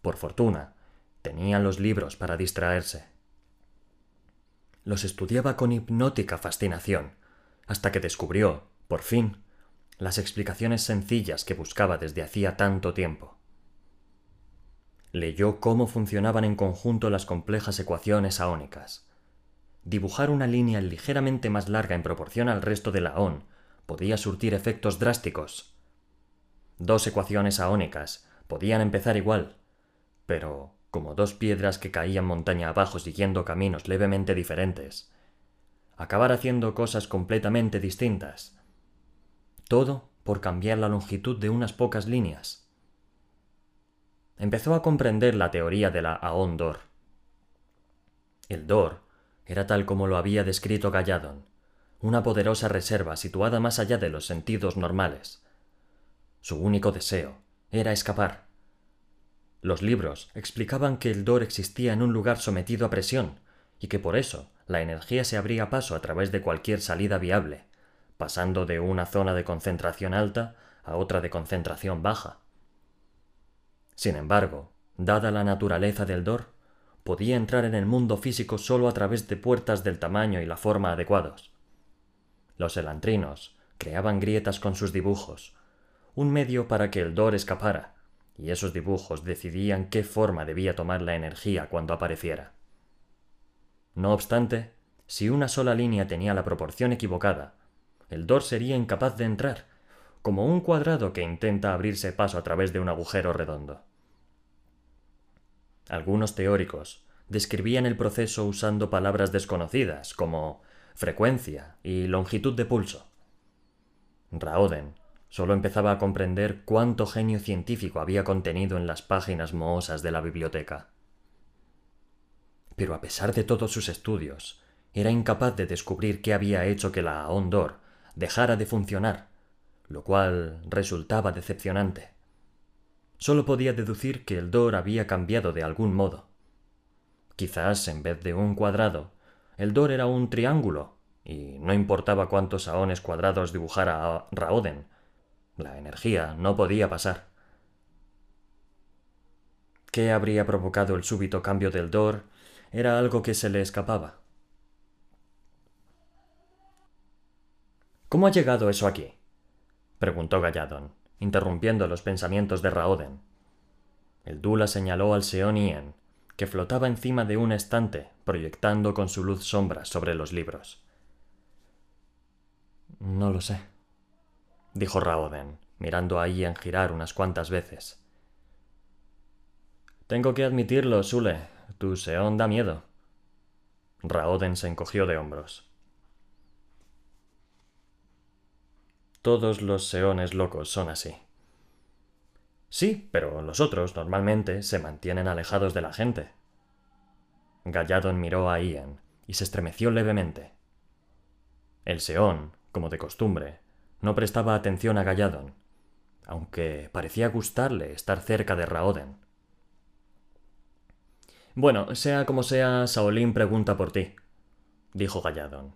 Por 0.00 0.16
fortuna, 0.16 0.72
tenían 1.20 1.64
los 1.64 1.78
libros 1.78 2.16
para 2.16 2.38
distraerse. 2.38 3.04
Los 4.84 5.04
estudiaba 5.04 5.58
con 5.58 5.70
hipnótica 5.70 6.38
fascinación, 6.38 7.12
hasta 7.66 7.92
que 7.92 8.00
descubrió, 8.00 8.68
por 8.88 9.02
fin, 9.02 9.42
las 9.98 10.16
explicaciones 10.16 10.80
sencillas 10.80 11.44
que 11.44 11.52
buscaba 11.52 11.98
desde 11.98 12.22
hacía 12.22 12.56
tanto 12.56 12.94
tiempo. 12.94 13.36
Leyó 15.12 15.60
cómo 15.60 15.86
funcionaban 15.86 16.44
en 16.44 16.56
conjunto 16.56 17.10
las 17.10 17.26
complejas 17.26 17.78
ecuaciones 17.78 18.40
aónicas. 18.40 19.06
Dibujar 19.84 20.30
una 20.30 20.46
línea 20.46 20.80
ligeramente 20.80 21.50
más 21.50 21.68
larga 21.68 21.94
en 21.94 22.02
proporción 22.02 22.48
al 22.48 22.62
resto 22.62 22.92
de 22.92 23.02
la 23.02 23.16
ON 23.16 23.44
podía 23.90 24.16
surtir 24.16 24.54
efectos 24.54 25.00
drásticos. 25.00 25.74
Dos 26.78 27.04
ecuaciones 27.08 27.58
aónicas 27.58 28.24
podían 28.46 28.82
empezar 28.82 29.16
igual, 29.16 29.56
pero 30.26 30.76
como 30.92 31.16
dos 31.16 31.34
piedras 31.34 31.78
que 31.78 31.90
caían 31.90 32.24
montaña 32.24 32.68
abajo 32.68 33.00
siguiendo 33.00 33.44
caminos 33.44 33.88
levemente 33.88 34.36
diferentes, 34.36 35.10
acabar 35.96 36.30
haciendo 36.30 36.72
cosas 36.72 37.08
completamente 37.08 37.80
distintas. 37.80 38.56
Todo 39.66 40.08
por 40.22 40.40
cambiar 40.40 40.78
la 40.78 40.88
longitud 40.88 41.36
de 41.40 41.50
unas 41.50 41.72
pocas 41.72 42.06
líneas. 42.06 42.70
empezó 44.38 44.74
a 44.74 44.82
comprender 44.82 45.34
la 45.34 45.50
teoría 45.50 45.90
de 45.90 46.02
la 46.02 46.14
Aon 46.14 46.56
Dor. 46.56 46.78
El 48.48 48.68
Dor 48.68 49.00
era 49.46 49.66
tal 49.66 49.84
como 49.84 50.06
lo 50.06 50.16
había 50.16 50.44
descrito 50.44 50.92
Galladon, 50.92 51.49
una 52.00 52.22
poderosa 52.22 52.68
reserva 52.68 53.16
situada 53.16 53.60
más 53.60 53.78
allá 53.78 53.98
de 53.98 54.08
los 54.08 54.26
sentidos 54.26 54.76
normales. 54.76 55.42
Su 56.40 56.56
único 56.56 56.92
deseo 56.92 57.38
era 57.70 57.92
escapar. 57.92 58.46
Los 59.60 59.82
libros 59.82 60.30
explicaban 60.34 60.96
que 60.96 61.10
el 61.10 61.24
Dor 61.24 61.42
existía 61.42 61.92
en 61.92 62.00
un 62.00 62.12
lugar 62.12 62.38
sometido 62.38 62.86
a 62.86 62.90
presión 62.90 63.40
y 63.78 63.88
que 63.88 63.98
por 63.98 64.16
eso 64.16 64.50
la 64.66 64.80
energía 64.80 65.24
se 65.24 65.36
abría 65.36 65.68
paso 65.68 65.94
a 65.94 66.00
través 66.00 66.32
de 66.32 66.40
cualquier 66.40 66.80
salida 66.80 67.18
viable, 67.18 67.64
pasando 68.16 68.64
de 68.64 68.80
una 68.80 69.04
zona 69.04 69.34
de 69.34 69.44
concentración 69.44 70.14
alta 70.14 70.56
a 70.84 70.96
otra 70.96 71.20
de 71.20 71.28
concentración 71.28 72.02
baja. 72.02 72.38
Sin 73.94 74.16
embargo, 74.16 74.72
dada 74.96 75.30
la 75.30 75.44
naturaleza 75.44 76.06
del 76.06 76.24
Dor, 76.24 76.46
podía 77.04 77.36
entrar 77.36 77.66
en 77.66 77.74
el 77.74 77.84
mundo 77.84 78.16
físico 78.16 78.56
solo 78.56 78.88
a 78.88 78.92
través 78.92 79.28
de 79.28 79.36
puertas 79.36 79.84
del 79.84 79.98
tamaño 79.98 80.40
y 80.40 80.46
la 80.46 80.56
forma 80.56 80.92
adecuados. 80.92 81.50
Los 82.60 82.76
elantrinos 82.76 83.56
creaban 83.78 84.20
grietas 84.20 84.60
con 84.60 84.74
sus 84.74 84.92
dibujos, 84.92 85.54
un 86.14 86.30
medio 86.30 86.68
para 86.68 86.90
que 86.90 87.00
el 87.00 87.14
Dor 87.14 87.34
escapara, 87.34 87.94
y 88.36 88.50
esos 88.50 88.74
dibujos 88.74 89.24
decidían 89.24 89.88
qué 89.88 90.04
forma 90.04 90.44
debía 90.44 90.76
tomar 90.76 91.00
la 91.00 91.16
energía 91.16 91.70
cuando 91.70 91.94
apareciera. 91.94 92.52
No 93.94 94.12
obstante, 94.12 94.74
si 95.06 95.30
una 95.30 95.48
sola 95.48 95.74
línea 95.74 96.06
tenía 96.06 96.34
la 96.34 96.44
proporción 96.44 96.92
equivocada, 96.92 97.54
el 98.10 98.26
Dor 98.26 98.42
sería 98.42 98.76
incapaz 98.76 99.16
de 99.16 99.24
entrar, 99.24 99.64
como 100.20 100.44
un 100.44 100.60
cuadrado 100.60 101.14
que 101.14 101.22
intenta 101.22 101.72
abrirse 101.72 102.12
paso 102.12 102.36
a 102.36 102.42
través 102.42 102.74
de 102.74 102.80
un 102.80 102.90
agujero 102.90 103.32
redondo. 103.32 103.80
Algunos 105.88 106.34
teóricos 106.34 107.06
describían 107.26 107.86
el 107.86 107.96
proceso 107.96 108.44
usando 108.44 108.90
palabras 108.90 109.32
desconocidas 109.32 110.12
como 110.12 110.60
frecuencia 111.00 111.78
y 111.82 112.08
longitud 112.08 112.54
de 112.54 112.66
pulso. 112.66 113.10
Raoden 114.30 114.96
solo 115.30 115.54
empezaba 115.54 115.92
a 115.92 115.98
comprender 115.98 116.60
cuánto 116.66 117.06
genio 117.06 117.38
científico 117.38 118.00
había 118.00 118.22
contenido 118.22 118.76
en 118.76 118.86
las 118.86 119.00
páginas 119.00 119.54
mohosas 119.54 120.02
de 120.02 120.10
la 120.10 120.20
biblioteca. 120.20 120.90
Pero 122.76 122.94
a 122.94 123.00
pesar 123.00 123.32
de 123.32 123.44
todos 123.44 123.72
sus 123.72 123.88
estudios, 123.88 124.62
era 124.92 125.10
incapaz 125.10 125.56
de 125.56 125.64
descubrir 125.64 126.20
qué 126.20 126.34
había 126.34 126.66
hecho 126.66 126.92
que 126.92 127.00
la 127.00 127.26
Ondor 127.30 127.78
dejara 128.14 128.56
de 128.56 128.66
funcionar, 128.66 129.28
lo 129.88 130.04
cual 130.04 130.60
resultaba 130.68 131.32
decepcionante. 131.32 132.10
Solo 133.16 133.46
podía 133.46 133.72
deducir 133.72 134.26
que 134.26 134.36
el 134.36 134.50
Dor 134.50 134.76
había 134.76 135.06
cambiado 135.06 135.54
de 135.54 135.62
algún 135.62 135.94
modo. 135.94 136.28
Quizás 137.36 137.88
en 137.88 138.02
vez 138.02 138.22
de 138.22 138.34
un 138.34 138.54
cuadrado, 138.54 139.12
el 139.60 139.74
Dor 139.74 139.90
era 139.92 140.06
un 140.06 140.30
triángulo, 140.30 140.96
y 141.22 141.58
no 141.58 141.74
importaba 141.74 142.30
cuántos 142.30 142.62
saones 142.62 143.02
cuadrados 143.02 143.52
dibujara 143.52 144.16
a 144.16 144.26
Raoden, 144.30 144.86
la 145.58 145.76
energía 145.76 146.34
no 146.38 146.56
podía 146.56 146.88
pasar. 146.88 147.26
¿Qué 149.92 150.12
habría 150.12 150.46
provocado 150.46 150.96
el 150.96 151.04
súbito 151.04 151.42
cambio 151.42 151.70
del 151.70 151.90
Dor? 151.90 152.22
Era 152.72 152.98
algo 152.98 153.20
que 153.20 153.34
se 153.34 153.50
le 153.50 153.60
escapaba. 153.60 154.20
¿Cómo 158.08 158.28
ha 158.28 158.30
llegado 158.30 158.70
eso 158.70 158.86
aquí? 158.86 159.12
preguntó 159.98 160.40
Galladon, 160.40 160.94
interrumpiendo 161.18 161.86
los 161.86 162.00
pensamientos 162.00 162.62
de 162.62 162.70
Raoden. 162.70 163.20
El 164.24 164.40
Dula 164.40 164.66
señaló 164.66 165.12
al 165.12 165.22
Seón 165.22 165.58
Ien, 165.58 165.99
que 166.40 166.46
flotaba 166.46 166.86
encima 166.86 167.26
de 167.26 167.36
un 167.36 167.52
estante, 167.52 168.08
proyectando 168.24 168.94
con 168.94 169.10
su 169.10 169.24
luz 169.24 169.44
sombras 169.44 169.90
sobre 169.90 170.14
los 170.14 170.32
libros. 170.32 170.82
No 172.98 173.30
lo 173.30 173.42
sé, 173.42 173.60
dijo 174.72 175.00
Raoden, 175.00 175.58
mirando 175.78 176.18
a 176.18 176.28
Ien 176.28 176.56
girar 176.56 176.92
unas 176.92 177.12
cuantas 177.12 177.50
veces. 177.50 178.02
Tengo 180.06 180.32
que 180.32 180.44
admitirlo, 180.44 181.02
Sule, 181.02 181.46
tu 181.76 181.94
Seón 181.98 182.38
da 182.38 182.48
miedo. 182.48 182.84
Raoden 184.02 184.56
se 184.56 184.68
encogió 184.68 185.04
de 185.04 185.18
hombros. 185.18 185.70
Todos 189.20 189.60
los 189.60 189.88
seones 189.88 190.32
locos 190.32 190.70
son 190.70 190.88
así. 190.88 191.14
Sí, 192.70 193.08
pero 193.10 193.42
los 193.42 193.58
otros 193.58 193.96
normalmente 193.96 194.62
se 194.62 194.78
mantienen 194.78 195.26
alejados 195.26 195.74
de 195.74 195.80
la 195.80 195.92
gente. 195.92 196.30
Galladon 197.64 198.20
miró 198.20 198.48
a 198.48 198.60
Ian 198.60 199.00
y 199.26 199.34
se 199.34 199.42
estremeció 199.44 199.90
levemente. 199.90 200.52
El 201.84 202.00
seón, 202.00 202.56
como 202.70 202.88
de 202.88 202.96
costumbre, 202.96 203.58
no 204.00 204.14
prestaba 204.14 204.54
atención 204.54 204.98
a 204.98 205.02
Galladon, 205.02 205.52
aunque 206.26 206.88
parecía 206.92 207.28
gustarle 207.28 207.92
estar 207.92 208.20
cerca 208.20 208.54
de 208.54 208.66
Raoden. 208.66 209.16
Bueno, 211.56 211.96
sea 211.96 212.24
como 212.24 212.44
sea, 212.44 212.86
Saolín 212.86 213.34
pregunta 213.34 213.76
por 213.76 213.90
ti, 213.90 214.14
dijo 214.94 215.20
Galladon. 215.22 215.74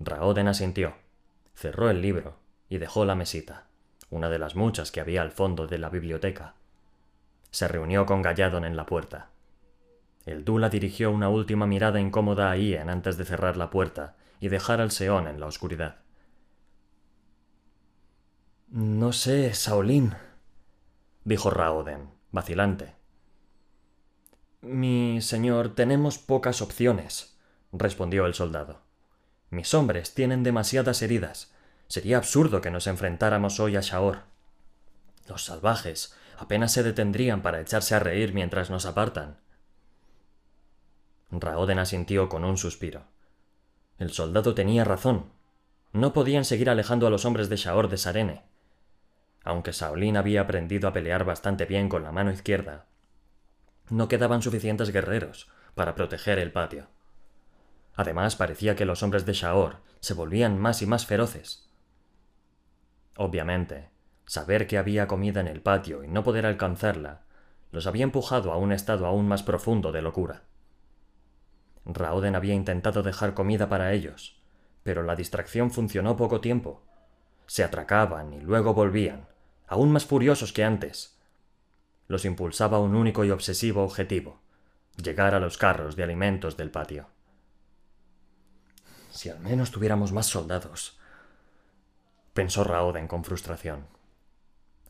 Raoden 0.00 0.48
asintió, 0.48 0.96
cerró 1.54 1.88
el 1.88 2.02
libro 2.02 2.40
y 2.68 2.78
dejó 2.78 3.04
la 3.04 3.14
mesita 3.14 3.68
una 4.10 4.28
de 4.30 4.38
las 4.38 4.56
muchas 4.56 4.92
que 4.92 5.00
había 5.00 5.22
al 5.22 5.32
fondo 5.32 5.66
de 5.66 5.78
la 5.78 5.88
biblioteca. 5.88 6.54
Se 7.50 7.68
reunió 7.68 8.06
con 8.06 8.22
Galladon 8.22 8.64
en 8.64 8.76
la 8.76 8.86
puerta. 8.86 9.30
El 10.26 10.44
Dula 10.44 10.68
dirigió 10.68 11.10
una 11.10 11.28
última 11.28 11.66
mirada 11.66 12.00
incómoda 12.00 12.50
a 12.50 12.56
Ian 12.56 12.88
antes 12.88 13.16
de 13.16 13.24
cerrar 13.24 13.56
la 13.56 13.70
puerta 13.70 14.16
y 14.40 14.48
dejar 14.48 14.80
al 14.80 14.90
Seón 14.90 15.28
en 15.28 15.40
la 15.40 15.46
oscuridad. 15.46 15.96
No 18.68 19.12
sé, 19.12 19.54
Saolín, 19.54 20.14
dijo 21.24 21.50
Raoden, 21.50 22.10
vacilante. 22.32 22.94
Mi 24.62 25.20
señor, 25.20 25.74
tenemos 25.74 26.18
pocas 26.18 26.62
opciones, 26.62 27.38
respondió 27.72 28.26
el 28.26 28.34
soldado. 28.34 28.80
Mis 29.50 29.74
hombres 29.74 30.14
tienen 30.14 30.42
demasiadas 30.42 31.02
heridas 31.02 31.53
Sería 31.94 32.16
absurdo 32.16 32.60
que 32.60 32.72
nos 32.72 32.88
enfrentáramos 32.88 33.60
hoy 33.60 33.76
a 33.76 33.80
Shaor. 33.80 34.22
Los 35.28 35.44
salvajes 35.44 36.12
apenas 36.36 36.72
se 36.72 36.82
detendrían 36.82 37.40
para 37.40 37.60
echarse 37.60 37.94
a 37.94 38.00
reír 38.00 38.34
mientras 38.34 38.68
nos 38.68 38.84
apartan. 38.84 39.38
Raoden 41.30 41.78
asintió 41.78 42.28
con 42.28 42.42
un 42.44 42.58
suspiro. 42.58 43.04
El 43.96 44.10
soldado 44.10 44.56
tenía 44.56 44.82
razón. 44.82 45.30
No 45.92 46.12
podían 46.12 46.44
seguir 46.44 46.68
alejando 46.68 47.06
a 47.06 47.10
los 47.10 47.24
hombres 47.26 47.48
de 47.48 47.58
Shaor 47.58 47.88
de 47.88 47.96
Sarene. 47.96 48.42
Aunque 49.44 49.72
Saolín 49.72 50.16
había 50.16 50.40
aprendido 50.40 50.88
a 50.88 50.92
pelear 50.92 51.24
bastante 51.24 51.64
bien 51.64 51.88
con 51.88 52.02
la 52.02 52.10
mano 52.10 52.32
izquierda, 52.32 52.86
no 53.88 54.08
quedaban 54.08 54.42
suficientes 54.42 54.90
guerreros 54.90 55.48
para 55.76 55.94
proteger 55.94 56.40
el 56.40 56.50
patio. 56.50 56.88
Además, 57.94 58.34
parecía 58.34 58.74
que 58.74 58.84
los 58.84 59.04
hombres 59.04 59.24
de 59.26 59.34
Shaor 59.34 59.76
se 60.00 60.14
volvían 60.14 60.58
más 60.58 60.82
y 60.82 60.86
más 60.86 61.06
feroces. 61.06 61.63
Obviamente, 63.16 63.88
saber 64.26 64.66
que 64.66 64.78
había 64.78 65.06
comida 65.06 65.40
en 65.40 65.46
el 65.46 65.60
patio 65.60 66.02
y 66.02 66.08
no 66.08 66.24
poder 66.24 66.46
alcanzarla 66.46 67.24
los 67.74 67.88
había 67.88 68.04
empujado 68.04 68.52
a 68.52 68.56
un 68.56 68.70
estado 68.70 69.04
aún 69.04 69.26
más 69.26 69.42
profundo 69.42 69.90
de 69.90 70.00
locura. 70.00 70.44
Raoden 71.84 72.36
había 72.36 72.54
intentado 72.54 73.02
dejar 73.02 73.34
comida 73.34 73.68
para 73.68 73.92
ellos, 73.92 74.40
pero 74.84 75.02
la 75.02 75.16
distracción 75.16 75.72
funcionó 75.72 76.16
poco 76.16 76.40
tiempo. 76.40 76.84
Se 77.46 77.64
atracaban 77.64 78.32
y 78.32 78.40
luego 78.40 78.74
volvían, 78.74 79.26
aún 79.66 79.90
más 79.90 80.06
furiosos 80.06 80.52
que 80.52 80.62
antes. 80.62 81.18
Los 82.06 82.24
impulsaba 82.24 82.78
un 82.78 82.94
único 82.94 83.24
y 83.24 83.32
obsesivo 83.32 83.82
objetivo, 83.82 84.40
llegar 85.02 85.34
a 85.34 85.40
los 85.40 85.58
carros 85.58 85.96
de 85.96 86.04
alimentos 86.04 86.56
del 86.56 86.70
patio. 86.70 87.08
Si 89.10 89.30
al 89.30 89.40
menos 89.40 89.72
tuviéramos 89.72 90.12
más 90.12 90.26
soldados, 90.26 90.96
pensó 92.34 92.64
Raoden 92.64 93.08
con 93.08 93.24
frustración. 93.24 93.86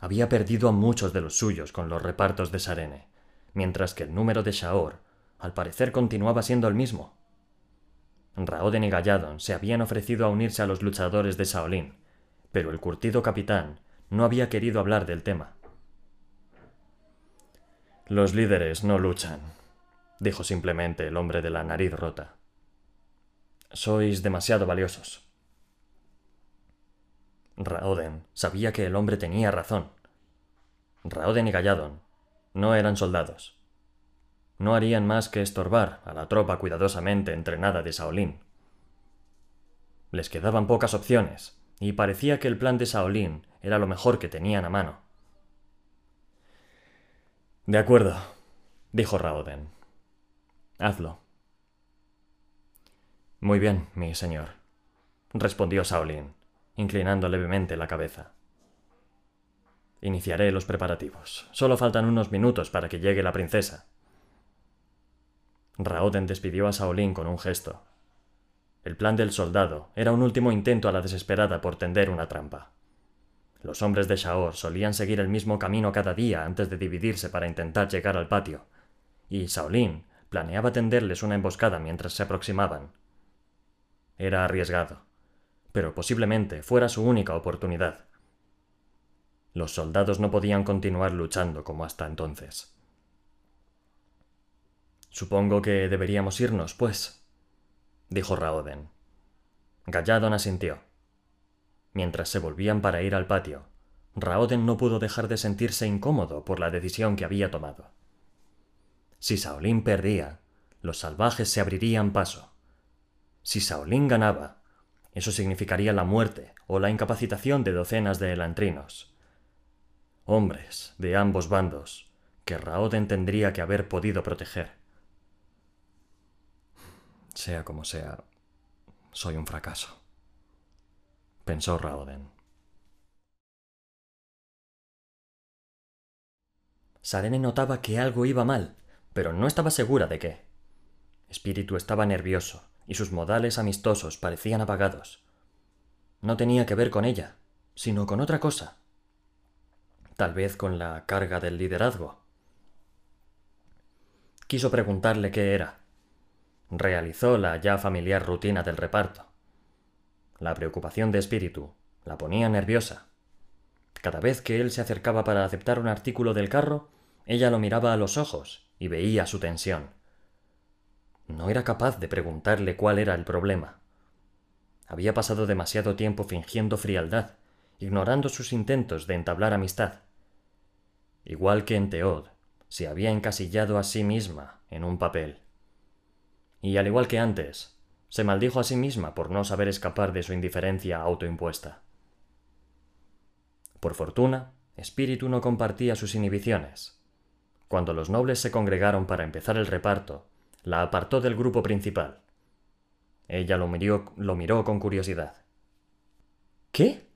Había 0.00 0.28
perdido 0.28 0.68
a 0.68 0.72
muchos 0.72 1.12
de 1.12 1.20
los 1.20 1.38
suyos 1.38 1.72
con 1.72 1.88
los 1.88 2.02
repartos 2.02 2.50
de 2.50 2.58
Sarene, 2.58 3.06
mientras 3.52 3.94
que 3.94 4.04
el 4.04 4.14
número 4.14 4.42
de 4.42 4.52
Shaor, 4.52 4.96
al 5.38 5.54
parecer, 5.54 5.92
continuaba 5.92 6.42
siendo 6.42 6.66
el 6.68 6.74
mismo. 6.74 7.14
Raoden 8.34 8.82
y 8.84 8.90
Galladon 8.90 9.40
se 9.40 9.54
habían 9.54 9.82
ofrecido 9.82 10.26
a 10.26 10.30
unirse 10.30 10.62
a 10.62 10.66
los 10.66 10.82
luchadores 10.82 11.36
de 11.36 11.44
Shaolin, 11.44 11.94
pero 12.50 12.70
el 12.70 12.80
curtido 12.80 13.22
capitán 13.22 13.78
no 14.10 14.24
había 14.24 14.48
querido 14.48 14.80
hablar 14.80 15.06
del 15.06 15.22
tema. 15.22 15.52
Los 18.06 18.34
líderes 18.34 18.84
no 18.84 18.98
luchan, 18.98 19.40
dijo 20.18 20.44
simplemente 20.44 21.06
el 21.06 21.16
hombre 21.16 21.42
de 21.42 21.50
la 21.50 21.62
nariz 21.62 21.92
rota. 21.92 22.36
Sois 23.72 24.22
demasiado 24.22 24.66
valiosos. 24.66 25.23
Raoden 27.56 28.26
sabía 28.32 28.72
que 28.72 28.86
el 28.86 28.96
hombre 28.96 29.16
tenía 29.16 29.50
razón. 29.50 29.90
Raoden 31.04 31.48
y 31.48 31.52
Galladon 31.52 32.00
No 32.52 32.74
eran 32.74 32.96
soldados. 32.96 33.58
No 34.58 34.74
harían 34.74 35.06
más 35.06 35.28
que 35.28 35.42
estorbar 35.42 36.00
a 36.04 36.14
la 36.14 36.28
tropa 36.28 36.58
cuidadosamente 36.58 37.32
entrenada 37.32 37.82
de 37.82 37.92
Shaolin. 37.92 38.40
Les 40.10 40.30
quedaban 40.30 40.66
pocas 40.66 40.94
opciones, 40.94 41.60
y 41.80 41.92
parecía 41.92 42.38
que 42.38 42.48
el 42.48 42.56
plan 42.56 42.78
de 42.78 42.84
Shaolin 42.84 43.46
era 43.62 43.78
lo 43.78 43.86
mejor 43.86 44.18
que 44.18 44.28
tenían 44.28 44.64
a 44.64 44.70
mano. 44.70 45.00
De 47.66 47.78
acuerdo, 47.78 48.16
dijo 48.92 49.18
Raoden. 49.18 49.70
Hazlo. 50.78 51.20
Muy 53.40 53.58
bien, 53.58 53.88
mi 53.94 54.14
señor, 54.14 54.50
respondió 55.32 55.82
Shaolin, 55.82 56.34
inclinando 56.76 57.28
levemente 57.28 57.76
la 57.76 57.86
cabeza. 57.86 58.32
Iniciaré 60.00 60.52
los 60.52 60.64
preparativos. 60.64 61.48
Solo 61.52 61.76
faltan 61.76 62.04
unos 62.04 62.30
minutos 62.30 62.70
para 62.70 62.88
que 62.88 63.00
llegue 63.00 63.22
la 63.22 63.32
princesa. 63.32 63.86
Raoden 65.78 66.26
despidió 66.26 66.68
a 66.68 66.72
Shaolin 66.72 67.14
con 67.14 67.26
un 67.26 67.38
gesto. 67.38 67.82
El 68.84 68.96
plan 68.96 69.16
del 69.16 69.32
soldado 69.32 69.90
era 69.96 70.12
un 70.12 70.22
último 70.22 70.52
intento 70.52 70.88
a 70.88 70.92
la 70.92 71.00
desesperada 71.00 71.60
por 71.60 71.76
tender 71.76 72.10
una 72.10 72.28
trampa. 72.28 72.72
Los 73.62 73.80
hombres 73.80 74.08
de 74.08 74.16
Shaor 74.16 74.54
solían 74.54 74.92
seguir 74.92 75.20
el 75.20 75.28
mismo 75.28 75.58
camino 75.58 75.90
cada 75.90 76.12
día 76.12 76.44
antes 76.44 76.68
de 76.68 76.76
dividirse 76.76 77.30
para 77.30 77.48
intentar 77.48 77.88
llegar 77.88 78.18
al 78.18 78.28
patio, 78.28 78.66
y 79.30 79.46
Shaolin 79.46 80.04
planeaba 80.28 80.70
tenderles 80.70 81.22
una 81.22 81.34
emboscada 81.34 81.78
mientras 81.78 82.12
se 82.12 82.22
aproximaban. 82.22 82.92
Era 84.18 84.44
arriesgado, 84.44 85.06
pero 85.74 85.92
posiblemente 85.92 86.62
fuera 86.62 86.88
su 86.88 87.02
única 87.02 87.34
oportunidad. 87.34 88.04
Los 89.54 89.74
soldados 89.74 90.20
no 90.20 90.30
podían 90.30 90.62
continuar 90.62 91.10
luchando 91.10 91.64
como 91.64 91.84
hasta 91.84 92.06
entonces. 92.06 92.78
Supongo 95.10 95.62
que 95.62 95.88
deberíamos 95.88 96.40
irnos, 96.40 96.74
pues, 96.74 97.26
dijo 98.08 98.36
Raoden. 98.36 98.88
Galladon 99.86 100.32
asintió. 100.32 100.78
Mientras 101.92 102.28
se 102.28 102.38
volvían 102.38 102.80
para 102.80 103.02
ir 103.02 103.16
al 103.16 103.26
patio, 103.26 103.64
Raoden 104.14 104.66
no 104.66 104.76
pudo 104.76 105.00
dejar 105.00 105.26
de 105.26 105.38
sentirse 105.38 105.88
incómodo 105.88 106.44
por 106.44 106.60
la 106.60 106.70
decisión 106.70 107.16
que 107.16 107.24
había 107.24 107.50
tomado. 107.50 107.90
Si 109.18 109.34
Shaolin 109.34 109.82
perdía, 109.82 110.38
los 110.82 111.00
salvajes 111.00 111.48
se 111.48 111.60
abrirían 111.60 112.12
paso. 112.12 112.52
Si 113.42 113.58
Shaolin 113.58 114.06
ganaba, 114.06 114.62
eso 115.14 115.32
significaría 115.32 115.92
la 115.92 116.04
muerte 116.04 116.54
o 116.66 116.78
la 116.78 116.90
incapacitación 116.90 117.64
de 117.64 117.72
docenas 117.72 118.18
de 118.18 118.32
elantrinos. 118.32 119.14
Hombres 120.24 120.94
de 120.98 121.16
ambos 121.16 121.48
bandos 121.48 122.10
que 122.44 122.58
Raoden 122.58 123.08
tendría 123.08 123.52
que 123.52 123.62
haber 123.62 123.88
podido 123.88 124.22
proteger. 124.22 124.72
Sea 127.34 127.64
como 127.64 127.84
sea, 127.84 128.22
soy 129.12 129.36
un 129.36 129.46
fracaso 129.46 130.04
pensó 131.44 131.78
Raoden. 131.78 132.30
Sarene 137.02 137.38
notaba 137.38 137.82
que 137.82 137.98
algo 137.98 138.24
iba 138.24 138.44
mal, 138.44 138.76
pero 139.12 139.32
no 139.32 139.46
estaba 139.46 139.70
segura 139.70 140.06
de 140.06 140.18
qué. 140.18 140.44
Espíritu 141.28 141.76
estaba 141.76 142.06
nervioso, 142.06 142.64
y 142.86 142.94
sus 142.94 143.12
modales 143.12 143.58
amistosos 143.58 144.16
parecían 144.16 144.60
apagados. 144.60 145.22
No 146.20 146.36
tenía 146.36 146.66
que 146.66 146.74
ver 146.74 146.90
con 146.90 147.04
ella, 147.04 147.36
sino 147.74 148.06
con 148.06 148.20
otra 148.20 148.40
cosa. 148.40 148.76
Tal 150.16 150.34
vez 150.34 150.56
con 150.56 150.78
la 150.78 151.04
carga 151.06 151.40
del 151.40 151.58
liderazgo. 151.58 152.20
Quiso 154.46 154.70
preguntarle 154.70 155.30
qué 155.30 155.54
era. 155.54 155.80
Realizó 156.70 157.38
la 157.38 157.56
ya 157.56 157.78
familiar 157.78 158.24
rutina 158.24 158.62
del 158.62 158.76
reparto. 158.76 159.26
La 160.38 160.54
preocupación 160.54 161.10
de 161.12 161.18
espíritu 161.18 161.74
la 162.04 162.18
ponía 162.18 162.48
nerviosa. 162.48 163.06
Cada 163.94 164.20
vez 164.20 164.42
que 164.42 164.60
él 164.60 164.70
se 164.70 164.80
acercaba 164.80 165.24
para 165.24 165.44
aceptar 165.44 165.78
un 165.78 165.88
artículo 165.88 166.34
del 166.34 166.48
carro, 166.48 166.90
ella 167.26 167.50
lo 167.50 167.58
miraba 167.58 167.92
a 167.92 167.96
los 167.96 168.18
ojos 168.18 168.66
y 168.78 168.88
veía 168.88 169.26
su 169.26 169.40
tensión. 169.40 169.90
No 171.26 171.50
era 171.50 171.64
capaz 171.64 171.98
de 171.98 172.08
preguntarle 172.08 172.76
cuál 172.76 172.98
era 172.98 173.14
el 173.14 173.24
problema. 173.24 173.80
Había 174.86 175.14
pasado 175.14 175.46
demasiado 175.46 175.96
tiempo 175.96 176.24
fingiendo 176.24 176.76
frialdad, 176.76 177.32
ignorando 177.78 178.28
sus 178.28 178.52
intentos 178.52 179.06
de 179.06 179.14
entablar 179.14 179.52
amistad. 179.54 180.00
Igual 181.24 181.64
que 181.64 181.76
en 181.76 181.90
Teod, 181.90 182.28
se 182.68 182.88
había 182.88 183.10
encasillado 183.10 183.78
a 183.78 183.82
sí 183.82 184.04
misma 184.04 184.60
en 184.70 184.84
un 184.84 184.98
papel. 184.98 185.40
Y 186.60 186.76
al 186.76 186.86
igual 186.86 187.08
que 187.08 187.18
antes, 187.18 187.78
se 188.08 188.24
maldijo 188.24 188.60
a 188.60 188.64
sí 188.64 188.76
misma 188.76 189.14
por 189.14 189.30
no 189.30 189.44
saber 189.44 189.68
escapar 189.68 190.12
de 190.12 190.22
su 190.22 190.32
indiferencia 190.32 190.98
autoimpuesta. 190.98 191.82
Por 193.80 193.94
fortuna, 193.94 194.52
Espíritu 194.76 195.28
no 195.28 195.40
compartía 195.40 195.94
sus 195.94 196.14
inhibiciones. 196.14 197.00
Cuando 197.68 197.92
los 197.92 198.10
nobles 198.10 198.38
se 198.38 198.50
congregaron 198.50 199.06
para 199.06 199.24
empezar 199.24 199.56
el 199.56 199.66
reparto, 199.66 200.26
la 200.64 200.82
apartó 200.82 201.20
del 201.20 201.36
grupo 201.36 201.62
principal. 201.62 202.20
Ella 203.28 203.56
lo 203.56 203.68
miró, 203.68 204.12
lo 204.16 204.34
miró 204.34 204.64
con 204.64 204.80
curiosidad. 204.80 205.44
¿Qué? 206.72 207.06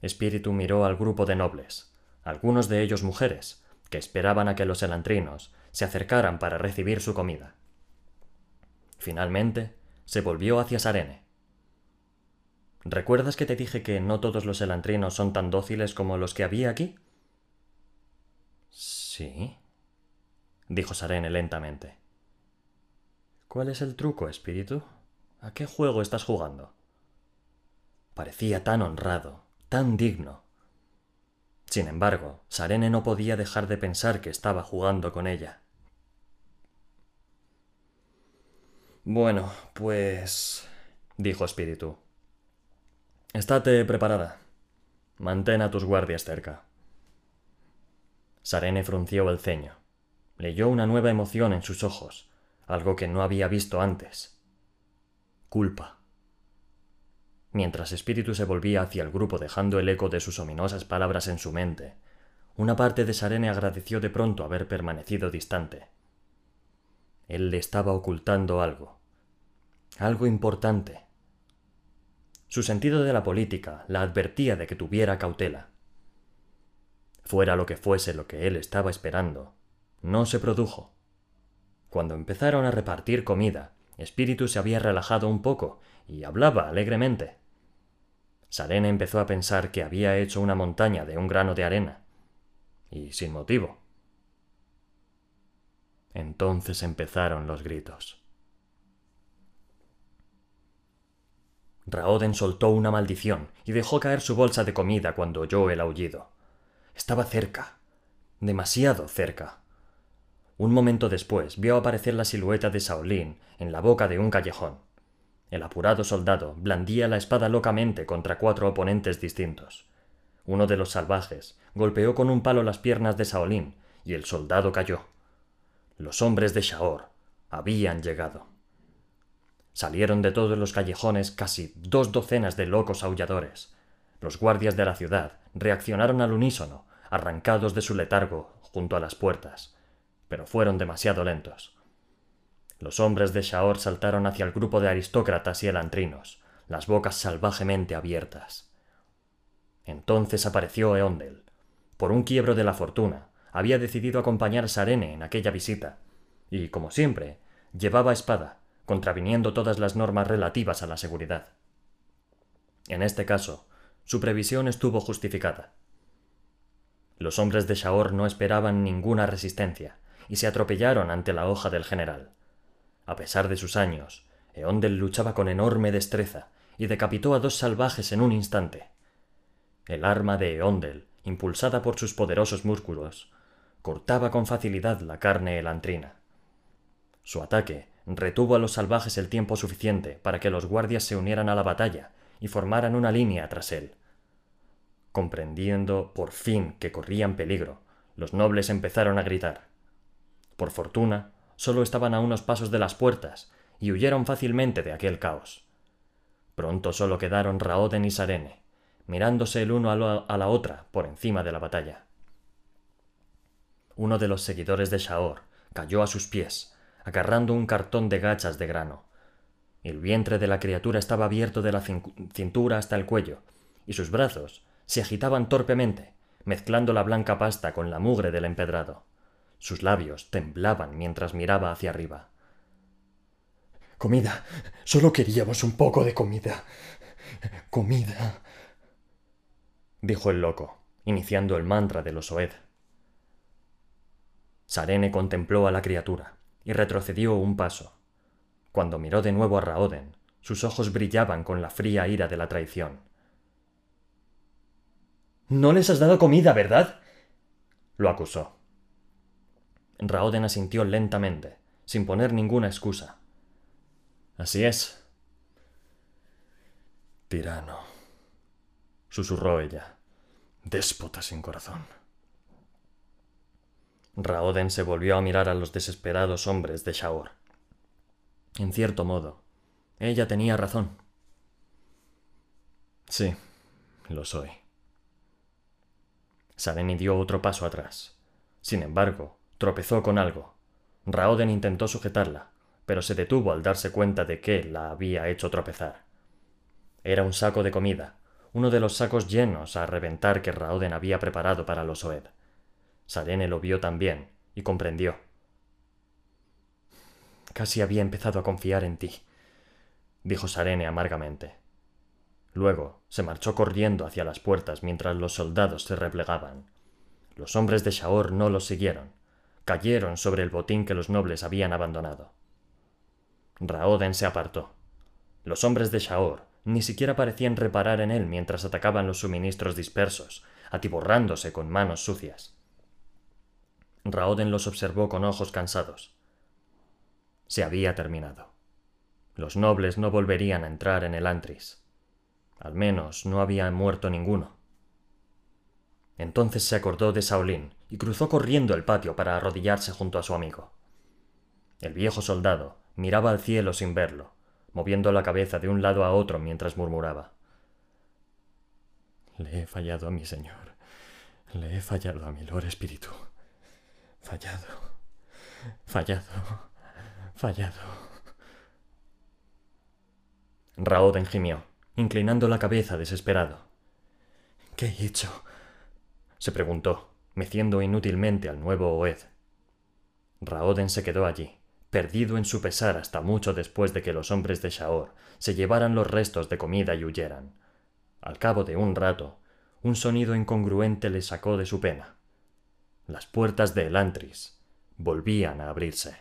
Espíritu 0.00 0.52
miró 0.52 0.84
al 0.84 0.96
grupo 0.96 1.26
de 1.26 1.36
nobles, 1.36 1.94
algunos 2.22 2.68
de 2.68 2.82
ellos 2.82 3.02
mujeres, 3.02 3.64
que 3.90 3.98
esperaban 3.98 4.48
a 4.48 4.54
que 4.54 4.64
los 4.64 4.82
elantrinos 4.82 5.52
se 5.72 5.84
acercaran 5.84 6.38
para 6.38 6.56
recibir 6.56 7.00
su 7.00 7.14
comida. 7.14 7.56
Finalmente, 8.98 9.76
se 10.04 10.20
volvió 10.20 10.60
hacia 10.60 10.78
Sarene. 10.78 11.24
¿Recuerdas 12.84 13.36
que 13.36 13.46
te 13.46 13.56
dije 13.56 13.82
que 13.82 14.00
no 14.00 14.20
todos 14.20 14.44
los 14.44 14.60
elantrinos 14.60 15.14
son 15.14 15.32
tan 15.32 15.50
dóciles 15.50 15.94
como 15.94 16.16
los 16.16 16.32
que 16.32 16.44
había 16.44 16.70
aquí? 16.70 16.96
Sí, 18.70 19.58
dijo 20.68 20.94
Sarene 20.94 21.28
lentamente. 21.28 21.99
¿Cuál 23.50 23.68
es 23.68 23.82
el 23.82 23.96
truco, 23.96 24.28
espíritu? 24.28 24.80
¿A 25.40 25.52
qué 25.52 25.66
juego 25.66 26.02
estás 26.02 26.22
jugando? 26.22 26.72
Parecía 28.14 28.62
tan 28.62 28.80
honrado, 28.80 29.42
tan 29.68 29.96
digno. 29.96 30.44
Sin 31.64 31.88
embargo, 31.88 32.44
Sarene 32.48 32.90
no 32.90 33.02
podía 33.02 33.36
dejar 33.36 33.66
de 33.66 33.76
pensar 33.76 34.20
que 34.20 34.30
estaba 34.30 34.62
jugando 34.62 35.12
con 35.12 35.26
ella. 35.26 35.62
Bueno, 39.02 39.52
pues... 39.74 40.68
dijo 41.16 41.44
Espíritu. 41.44 41.98
Estate 43.32 43.84
preparada. 43.84 44.38
Mantén 45.18 45.60
a 45.60 45.72
tus 45.72 45.82
guardias 45.82 46.22
cerca. 46.22 46.62
Sarene 48.44 48.84
frunció 48.84 49.28
el 49.28 49.40
ceño. 49.40 49.74
Leyó 50.36 50.68
una 50.68 50.86
nueva 50.86 51.10
emoción 51.10 51.52
en 51.52 51.64
sus 51.64 51.82
ojos, 51.82 52.29
algo 52.74 52.96
que 52.96 53.08
no 53.08 53.22
había 53.22 53.48
visto 53.48 53.80
antes. 53.80 54.40
Culpa. 55.48 56.00
Mientras 57.52 57.92
Espíritu 57.92 58.34
se 58.34 58.44
volvía 58.44 58.82
hacia 58.82 59.02
el 59.02 59.10
grupo 59.10 59.38
dejando 59.38 59.78
el 59.78 59.88
eco 59.88 60.08
de 60.08 60.20
sus 60.20 60.38
ominosas 60.38 60.84
palabras 60.84 61.26
en 61.26 61.38
su 61.38 61.52
mente, 61.52 61.96
una 62.56 62.76
parte 62.76 63.04
de 63.04 63.14
Sarene 63.14 63.48
agradeció 63.48 64.00
de 64.00 64.10
pronto 64.10 64.44
haber 64.44 64.68
permanecido 64.68 65.30
distante. 65.30 65.88
Él 67.26 67.50
le 67.50 67.58
estaba 67.58 67.92
ocultando 67.92 68.60
algo. 68.60 69.00
Algo 69.98 70.26
importante. 70.26 71.00
Su 72.48 72.62
sentido 72.62 73.02
de 73.02 73.12
la 73.12 73.22
política 73.22 73.84
la 73.88 74.02
advertía 74.02 74.56
de 74.56 74.66
que 74.66 74.76
tuviera 74.76 75.18
cautela. 75.18 75.70
Fuera 77.24 77.56
lo 77.56 77.66
que 77.66 77.76
fuese 77.76 78.14
lo 78.14 78.26
que 78.26 78.46
él 78.46 78.56
estaba 78.56 78.90
esperando, 78.90 79.54
no 80.02 80.26
se 80.26 80.38
produjo. 80.40 80.92
Cuando 81.90 82.14
empezaron 82.14 82.64
a 82.64 82.70
repartir 82.70 83.24
comida, 83.24 83.72
Espíritu 83.98 84.48
se 84.48 84.58
había 84.58 84.78
relajado 84.78 85.28
un 85.28 85.42
poco 85.42 85.80
y 86.08 86.24
hablaba 86.24 86.68
alegremente. 86.68 87.36
Sarene 88.48 88.88
empezó 88.88 89.20
a 89.20 89.26
pensar 89.26 89.70
que 89.70 89.82
había 89.82 90.16
hecho 90.16 90.40
una 90.40 90.54
montaña 90.54 91.04
de 91.04 91.18
un 91.18 91.28
grano 91.28 91.54
de 91.54 91.64
arena. 91.64 92.04
Y 92.90 93.12
sin 93.12 93.32
motivo. 93.32 93.78
Entonces 96.14 96.82
empezaron 96.82 97.46
los 97.46 97.62
gritos. 97.62 98.20
Raoden 101.86 102.34
soltó 102.34 102.70
una 102.70 102.90
maldición 102.90 103.48
y 103.64 103.72
dejó 103.72 104.00
caer 104.00 104.20
su 104.20 104.36
bolsa 104.36 104.64
de 104.64 104.74
comida 104.74 105.14
cuando 105.14 105.40
oyó 105.40 105.70
el 105.70 105.80
aullido. 105.80 106.30
Estaba 106.94 107.24
cerca, 107.24 107.78
demasiado 108.40 109.08
cerca. 109.08 109.59
Un 110.60 110.74
momento 110.74 111.08
después 111.08 111.58
vio 111.58 111.78
aparecer 111.78 112.12
la 112.12 112.26
silueta 112.26 112.68
de 112.68 112.80
Shaolin 112.80 113.38
en 113.58 113.72
la 113.72 113.80
boca 113.80 114.08
de 114.08 114.18
un 114.18 114.30
callejón. 114.30 114.76
El 115.50 115.62
apurado 115.62 116.04
soldado 116.04 116.54
blandía 116.54 117.08
la 117.08 117.16
espada 117.16 117.48
locamente 117.48 118.04
contra 118.04 118.36
cuatro 118.36 118.68
oponentes 118.68 119.22
distintos. 119.22 119.86
Uno 120.44 120.66
de 120.66 120.76
los 120.76 120.90
salvajes 120.90 121.58
golpeó 121.74 122.14
con 122.14 122.28
un 122.28 122.42
palo 122.42 122.62
las 122.62 122.76
piernas 122.76 123.16
de 123.16 123.24
Shaolin 123.24 123.74
y 124.04 124.12
el 124.12 124.26
soldado 124.26 124.70
cayó. 124.70 125.06
Los 125.96 126.20
hombres 126.20 126.52
de 126.52 126.60
Shaor 126.60 127.08
habían 127.48 128.02
llegado. 128.02 128.44
Salieron 129.72 130.20
de 130.20 130.30
todos 130.30 130.58
los 130.58 130.74
callejones 130.74 131.30
casi 131.30 131.72
dos 131.74 132.12
docenas 132.12 132.58
de 132.58 132.66
locos 132.66 133.02
aulladores. 133.02 133.72
Los 134.20 134.38
guardias 134.38 134.76
de 134.76 134.84
la 134.84 134.94
ciudad 134.94 135.38
reaccionaron 135.54 136.20
al 136.20 136.34
unísono, 136.34 136.84
arrancados 137.08 137.74
de 137.74 137.80
su 137.80 137.94
letargo 137.94 138.52
junto 138.60 138.94
a 138.94 139.00
las 139.00 139.14
puertas, 139.14 139.74
pero 140.30 140.46
fueron 140.46 140.78
demasiado 140.78 141.24
lentos. 141.24 141.76
Los 142.78 143.00
hombres 143.00 143.32
de 143.32 143.42
Shaor 143.42 143.78
saltaron 143.78 144.28
hacia 144.28 144.44
el 144.44 144.52
grupo 144.52 144.80
de 144.80 144.88
aristócratas 144.88 145.64
y 145.64 145.66
elantrinos, 145.66 146.40
las 146.68 146.86
bocas 146.86 147.16
salvajemente 147.16 147.96
abiertas. 147.96 148.70
Entonces 149.84 150.46
apareció 150.46 150.96
Eondel. 150.96 151.42
Por 151.96 152.12
un 152.12 152.22
quiebro 152.22 152.54
de 152.54 152.62
la 152.62 152.74
fortuna, 152.74 153.26
había 153.50 153.80
decidido 153.80 154.20
acompañar 154.20 154.66
a 154.66 154.68
Sarene 154.68 155.14
en 155.14 155.24
aquella 155.24 155.50
visita, 155.50 155.98
y, 156.48 156.68
como 156.68 156.92
siempre, 156.92 157.38
llevaba 157.76 158.12
espada, 158.12 158.60
contraviniendo 158.86 159.52
todas 159.52 159.80
las 159.80 159.96
normas 159.96 160.28
relativas 160.28 160.84
a 160.84 160.86
la 160.86 160.96
seguridad. 160.96 161.48
En 162.86 163.02
este 163.02 163.24
caso, 163.26 163.66
su 164.04 164.20
previsión 164.20 164.68
estuvo 164.68 165.00
justificada. 165.00 165.72
Los 167.18 167.40
hombres 167.40 167.66
de 167.66 167.74
Shaor 167.74 168.12
no 168.12 168.26
esperaban 168.26 168.84
ninguna 168.84 169.26
resistencia 169.26 169.96
y 170.30 170.36
se 170.36 170.46
atropellaron 170.46 171.10
ante 171.10 171.32
la 171.32 171.48
hoja 171.48 171.70
del 171.70 171.84
general. 171.84 172.30
A 173.04 173.16
pesar 173.16 173.48
de 173.48 173.56
sus 173.56 173.74
años, 173.74 174.24
Eondel 174.54 174.96
luchaba 174.96 175.34
con 175.34 175.48
enorme 175.48 175.90
destreza 175.90 176.46
y 176.78 176.86
decapitó 176.86 177.34
a 177.34 177.40
dos 177.40 177.56
salvajes 177.56 178.12
en 178.12 178.20
un 178.20 178.30
instante. 178.30 178.90
El 179.88 180.04
arma 180.04 180.36
de 180.36 180.54
Eondel, 180.54 181.08
impulsada 181.24 181.82
por 181.82 181.98
sus 181.98 182.14
poderosos 182.14 182.64
músculos, 182.64 183.32
cortaba 183.82 184.30
con 184.30 184.46
facilidad 184.46 185.00
la 185.00 185.18
carne 185.18 185.58
elantrina. 185.58 186.14
Su 187.24 187.42
ataque 187.42 187.88
retuvo 188.06 188.54
a 188.54 188.60
los 188.60 188.74
salvajes 188.74 189.18
el 189.18 189.28
tiempo 189.28 189.56
suficiente 189.56 190.20
para 190.22 190.38
que 190.38 190.50
los 190.50 190.66
guardias 190.66 191.02
se 191.02 191.16
unieran 191.16 191.48
a 191.48 191.56
la 191.56 191.64
batalla 191.64 192.12
y 192.38 192.46
formaran 192.46 192.94
una 192.94 193.10
línea 193.10 193.48
tras 193.48 193.72
él. 193.72 193.96
Comprendiendo 195.10 196.12
por 196.14 196.30
fin 196.30 196.76
que 196.78 196.92
corrían 196.92 197.34
peligro, 197.34 197.80
los 198.14 198.32
nobles 198.32 198.70
empezaron 198.70 199.18
a 199.18 199.22
gritar. 199.22 199.69
Por 200.60 200.72
fortuna, 200.72 201.30
solo 201.56 201.82
estaban 201.82 202.12
a 202.12 202.20
unos 202.20 202.42
pasos 202.42 202.70
de 202.70 202.78
las 202.78 202.94
puertas 202.94 203.50
y 203.78 203.92
huyeron 203.92 204.26
fácilmente 204.26 204.82
de 204.82 204.92
aquel 204.92 205.18
caos. 205.18 205.64
Pronto 206.54 206.92
solo 206.92 207.16
quedaron 207.16 207.60
Raoden 207.60 208.04
y 208.04 208.10
Sarene, 208.10 208.60
mirándose 209.06 209.62
el 209.62 209.72
uno 209.72 209.90
a, 209.90 209.96
la 210.36 210.48
otra 210.48 210.84
por 210.90 211.06
encima 211.06 211.42
de 211.42 211.52
la 211.52 211.60
batalla. 211.60 212.04
Uno 213.96 214.18
de 214.18 214.28
los 214.28 214.42
seguidores 214.42 214.90
de 214.90 214.98
Shaor 214.98 215.44
cayó 215.72 216.02
a 216.02 216.06
sus 216.06 216.26
pies, 216.26 216.76
agarrando 217.04 217.54
un 217.54 217.64
cartón 217.64 218.10
de 218.10 218.18
gachas 218.18 218.58
de 218.58 218.66
grano. 218.66 219.04
El 219.82 219.98
vientre 219.98 220.38
de 220.38 220.46
la 220.46 220.60
criatura 220.60 220.98
estaba 220.98 221.24
abierto 221.24 221.62
de 221.62 221.72
la 221.72 221.80
cintura 221.80 222.76
hasta 222.76 222.96
el 222.96 223.06
cuello, 223.06 223.38
y 223.86 223.94
sus 223.94 224.10
brazos 224.10 224.62
se 224.84 225.00
agitaban 225.00 225.48
torpemente, 225.48 226.12
mezclando 226.44 226.92
la 226.92 227.02
blanca 227.02 227.38
pasta 227.38 227.72
con 227.72 227.88
la 227.88 227.98
mugre 227.98 228.30
del 228.30 228.44
empedrado. 228.44 229.08
Sus 229.60 229.82
labios 229.82 230.30
temblaban 230.30 230.96
mientras 230.96 231.34
miraba 231.34 231.70
hacia 231.70 231.90
arriba. 231.90 232.30
Comida. 233.98 234.46
Solo 234.84 235.12
queríamos 235.12 235.62
un 235.62 235.76
poco 235.76 236.02
de 236.02 236.14
comida. 236.14 236.64
Comida. 237.68 238.40
dijo 240.00 240.30
el 240.30 240.40
loco, 240.40 240.78
iniciando 241.04 241.58
el 241.58 241.64
mantra 241.64 242.02
de 242.02 242.10
los 242.10 242.32
Oed. 242.32 242.52
Sarene 244.64 245.10
contempló 245.10 245.66
a 245.66 245.72
la 245.72 245.82
criatura 245.82 246.38
y 246.64 246.72
retrocedió 246.72 247.34
un 247.34 247.58
paso. 247.58 247.92
Cuando 248.72 248.98
miró 248.98 249.20
de 249.20 249.32
nuevo 249.32 249.58
a 249.58 249.60
Raoden, 249.60 250.16
sus 250.40 250.64
ojos 250.64 250.90
brillaban 250.90 251.44
con 251.44 251.60
la 251.60 251.68
fría 251.68 252.08
ira 252.08 252.28
de 252.28 252.38
la 252.38 252.48
traición. 252.48 253.00
No 255.48 255.74
les 255.74 255.90
has 255.90 255.98
dado 255.98 256.18
comida, 256.18 256.54
¿verdad? 256.54 257.02
lo 257.98 258.08
acusó. 258.08 258.59
Raoden 260.00 260.44
asintió 260.44 260.84
lentamente, 260.84 261.58
sin 261.84 262.06
poner 262.06 262.32
ninguna 262.32 262.66
excusa. 262.66 263.18
Así 264.38 264.64
es. 264.64 265.04
Tirano, 267.28 267.78
susurró 269.08 269.60
ella. 269.60 269.96
Déspota 270.64 271.22
sin 271.22 271.42
corazón. 271.42 271.86
Raoden 274.16 274.70
se 274.70 274.82
volvió 274.82 275.16
a 275.16 275.22
mirar 275.22 275.48
a 275.48 275.54
los 275.54 275.72
desesperados 275.72 276.46
hombres 276.46 276.84
de 276.84 276.92
Shaor. 276.92 277.30
En 278.58 278.72
cierto 278.72 279.04
modo, 279.04 279.42
ella 279.98 280.26
tenía 280.26 280.56
razón. 280.56 280.96
Sí, 283.08 283.36
lo 284.08 284.24
soy. 284.24 284.50
Sareni 286.56 286.96
dio 286.96 287.18
otro 287.18 287.40
paso 287.40 287.64
atrás. 287.64 288.16
Sin 288.60 288.82
embargo, 288.82 289.39
tropezó 289.60 290.02
con 290.02 290.16
algo. 290.16 290.54
Raoden 291.04 291.50
intentó 291.50 291.86
sujetarla, 291.86 292.48
pero 292.86 293.02
se 293.02 293.14
detuvo 293.14 293.52
al 293.52 293.62
darse 293.62 293.92
cuenta 293.92 294.24
de 294.24 294.40
que 294.40 294.64
la 294.64 294.90
había 294.90 295.28
hecho 295.28 295.50
tropezar. 295.50 296.04
Era 297.04 297.24
un 297.24 297.34
saco 297.34 297.62
de 297.62 297.70
comida, 297.70 298.16
uno 298.54 298.70
de 298.70 298.80
los 298.80 298.96
sacos 298.96 299.28
llenos 299.28 299.76
a 299.76 299.84
reventar 299.84 300.40
que 300.40 300.50
Raoden 300.50 300.94
había 300.94 301.18
preparado 301.18 301.66
para 301.66 301.84
los 301.84 302.04
Oed. 302.04 302.22
Sarene 303.04 303.48
lo 303.48 303.60
vio 303.60 303.80
también 303.80 304.30
y 304.54 304.62
comprendió. 304.62 305.16
Casi 307.52 307.82
había 307.82 308.00
empezado 308.00 308.40
a 308.40 308.42
confiar 308.42 308.82
en 308.82 308.96
ti, 308.96 309.22
dijo 310.24 310.48
Sarene 310.48 310.86
amargamente. 310.86 311.56
Luego 312.54 313.02
se 313.10 313.22
marchó 313.22 313.54
corriendo 313.54 314.06
hacia 314.06 314.24
las 314.24 314.40
puertas 314.40 314.82
mientras 314.82 315.16
los 315.16 315.34
soldados 315.34 315.84
se 315.84 315.96
replegaban. 315.96 316.70
Los 317.36 317.56
hombres 317.56 317.84
de 317.84 317.90
Shaor 317.90 318.32
no 318.32 318.48
los 318.48 318.64
siguieron. 318.64 319.19
Cayeron 319.64 320.16
sobre 320.16 320.42
el 320.42 320.50
botín 320.50 320.84
que 320.84 320.94
los 320.94 321.08
nobles 321.08 321.42
habían 321.42 321.72
abandonado. 321.72 322.32
Raoden 323.60 324.14
se 324.14 324.26
apartó. 324.26 324.74
Los 325.44 325.64
hombres 325.64 325.90
de 325.90 325.98
Shaor 325.98 326.46
ni 326.64 326.82
siquiera 326.82 327.16
parecían 327.16 327.56
reparar 327.56 328.00
en 328.00 328.10
él 328.10 328.26
mientras 328.26 328.64
atacaban 328.64 329.06
los 329.06 329.20
suministros 329.20 329.76
dispersos, 329.76 330.44
atiborrándose 330.70 331.52
con 331.52 331.70
manos 331.70 332.04
sucias. 332.04 332.54
Raoden 334.04 334.50
los 334.50 334.66
observó 334.66 335.08
con 335.08 335.24
ojos 335.24 335.52
cansados. 335.52 336.14
Se 337.46 337.64
había 337.64 337.94
terminado. 337.94 338.50
Los 339.34 339.56
nobles 339.56 339.98
no 339.98 340.10
volverían 340.10 340.64
a 340.64 340.66
entrar 340.66 341.04
en 341.04 341.14
el 341.14 341.26
antris. 341.26 341.82
Al 342.58 342.74
menos 342.74 343.26
no 343.26 343.40
había 343.40 343.70
muerto 343.70 344.10
ninguno. 344.10 344.56
Entonces 346.18 346.62
se 346.62 346.76
acordó 346.76 347.12
de 347.12 347.22
Saulín 347.22 347.72
y 347.90 347.98
cruzó 347.98 348.28
corriendo 348.28 348.74
el 348.74 348.84
patio 348.84 349.16
para 349.16 349.36
arrodillarse 349.36 349.92
junto 349.92 350.18
a 350.18 350.22
su 350.22 350.34
amigo. 350.34 350.72
El 351.80 351.92
viejo 351.92 352.22
soldado 352.22 352.76
miraba 352.96 353.30
al 353.30 353.40
cielo 353.40 353.72
sin 353.72 353.94
verlo, 353.94 354.32
moviendo 354.72 355.12
la 355.12 355.22
cabeza 355.22 355.58
de 355.58 355.68
un 355.68 355.82
lado 355.82 356.04
a 356.04 356.12
otro 356.12 356.38
mientras 356.38 356.76
murmuraba. 356.76 357.32
Le 359.38 359.62
he 359.62 359.66
fallado 359.66 360.06
a 360.06 360.10
mi 360.10 360.24
señor. 360.24 360.74
Le 361.52 361.76
he 361.76 361.80
fallado 361.80 362.24
a 362.26 362.32
mi 362.32 362.44
Lord 362.44 362.66
Espíritu. 362.66 363.10
Fallado. 364.22 364.66
Fallado. 365.84 366.70
Fallado. 367.34 367.80
Raoden 370.76 371.26
gimió 371.26 371.70
inclinando 372.00 372.48
la 372.48 372.58
cabeza 372.58 372.96
desesperado. 372.96 373.58
¿Qué 374.76 374.86
he 374.86 375.04
hecho? 375.04 375.44
se 376.38 376.52
preguntó, 376.52 377.09
meciendo 377.40 377.80
inútilmente 377.80 378.50
al 378.50 378.60
nuevo 378.60 378.98
Oed. 378.98 379.16
Raoden 380.42 380.90
se 380.90 381.02
quedó 381.02 381.24
allí, 381.24 381.56
perdido 381.88 382.36
en 382.36 382.44
su 382.44 382.60
pesar 382.60 382.98
hasta 382.98 383.22
mucho 383.22 383.54
después 383.54 383.94
de 383.94 384.02
que 384.02 384.12
los 384.12 384.30
hombres 384.30 384.60
de 384.60 384.68
Shaor 384.68 385.14
se 385.38 385.54
llevaran 385.54 385.94
los 385.94 386.06
restos 386.06 386.50
de 386.50 386.58
comida 386.58 386.94
y 386.94 387.02
huyeran. 387.02 387.54
Al 388.20 388.38
cabo 388.38 388.64
de 388.64 388.76
un 388.76 388.94
rato, 388.94 389.38
un 389.80 389.96
sonido 389.96 390.34
incongruente 390.34 391.08
le 391.08 391.22
sacó 391.22 391.56
de 391.56 391.64
su 391.64 391.80
pena. 391.80 392.16
Las 393.06 393.24
puertas 393.24 393.74
de 393.74 393.86
Elantris 393.86 394.60
volvían 394.98 395.62
a 395.62 395.70
abrirse. 395.70 396.18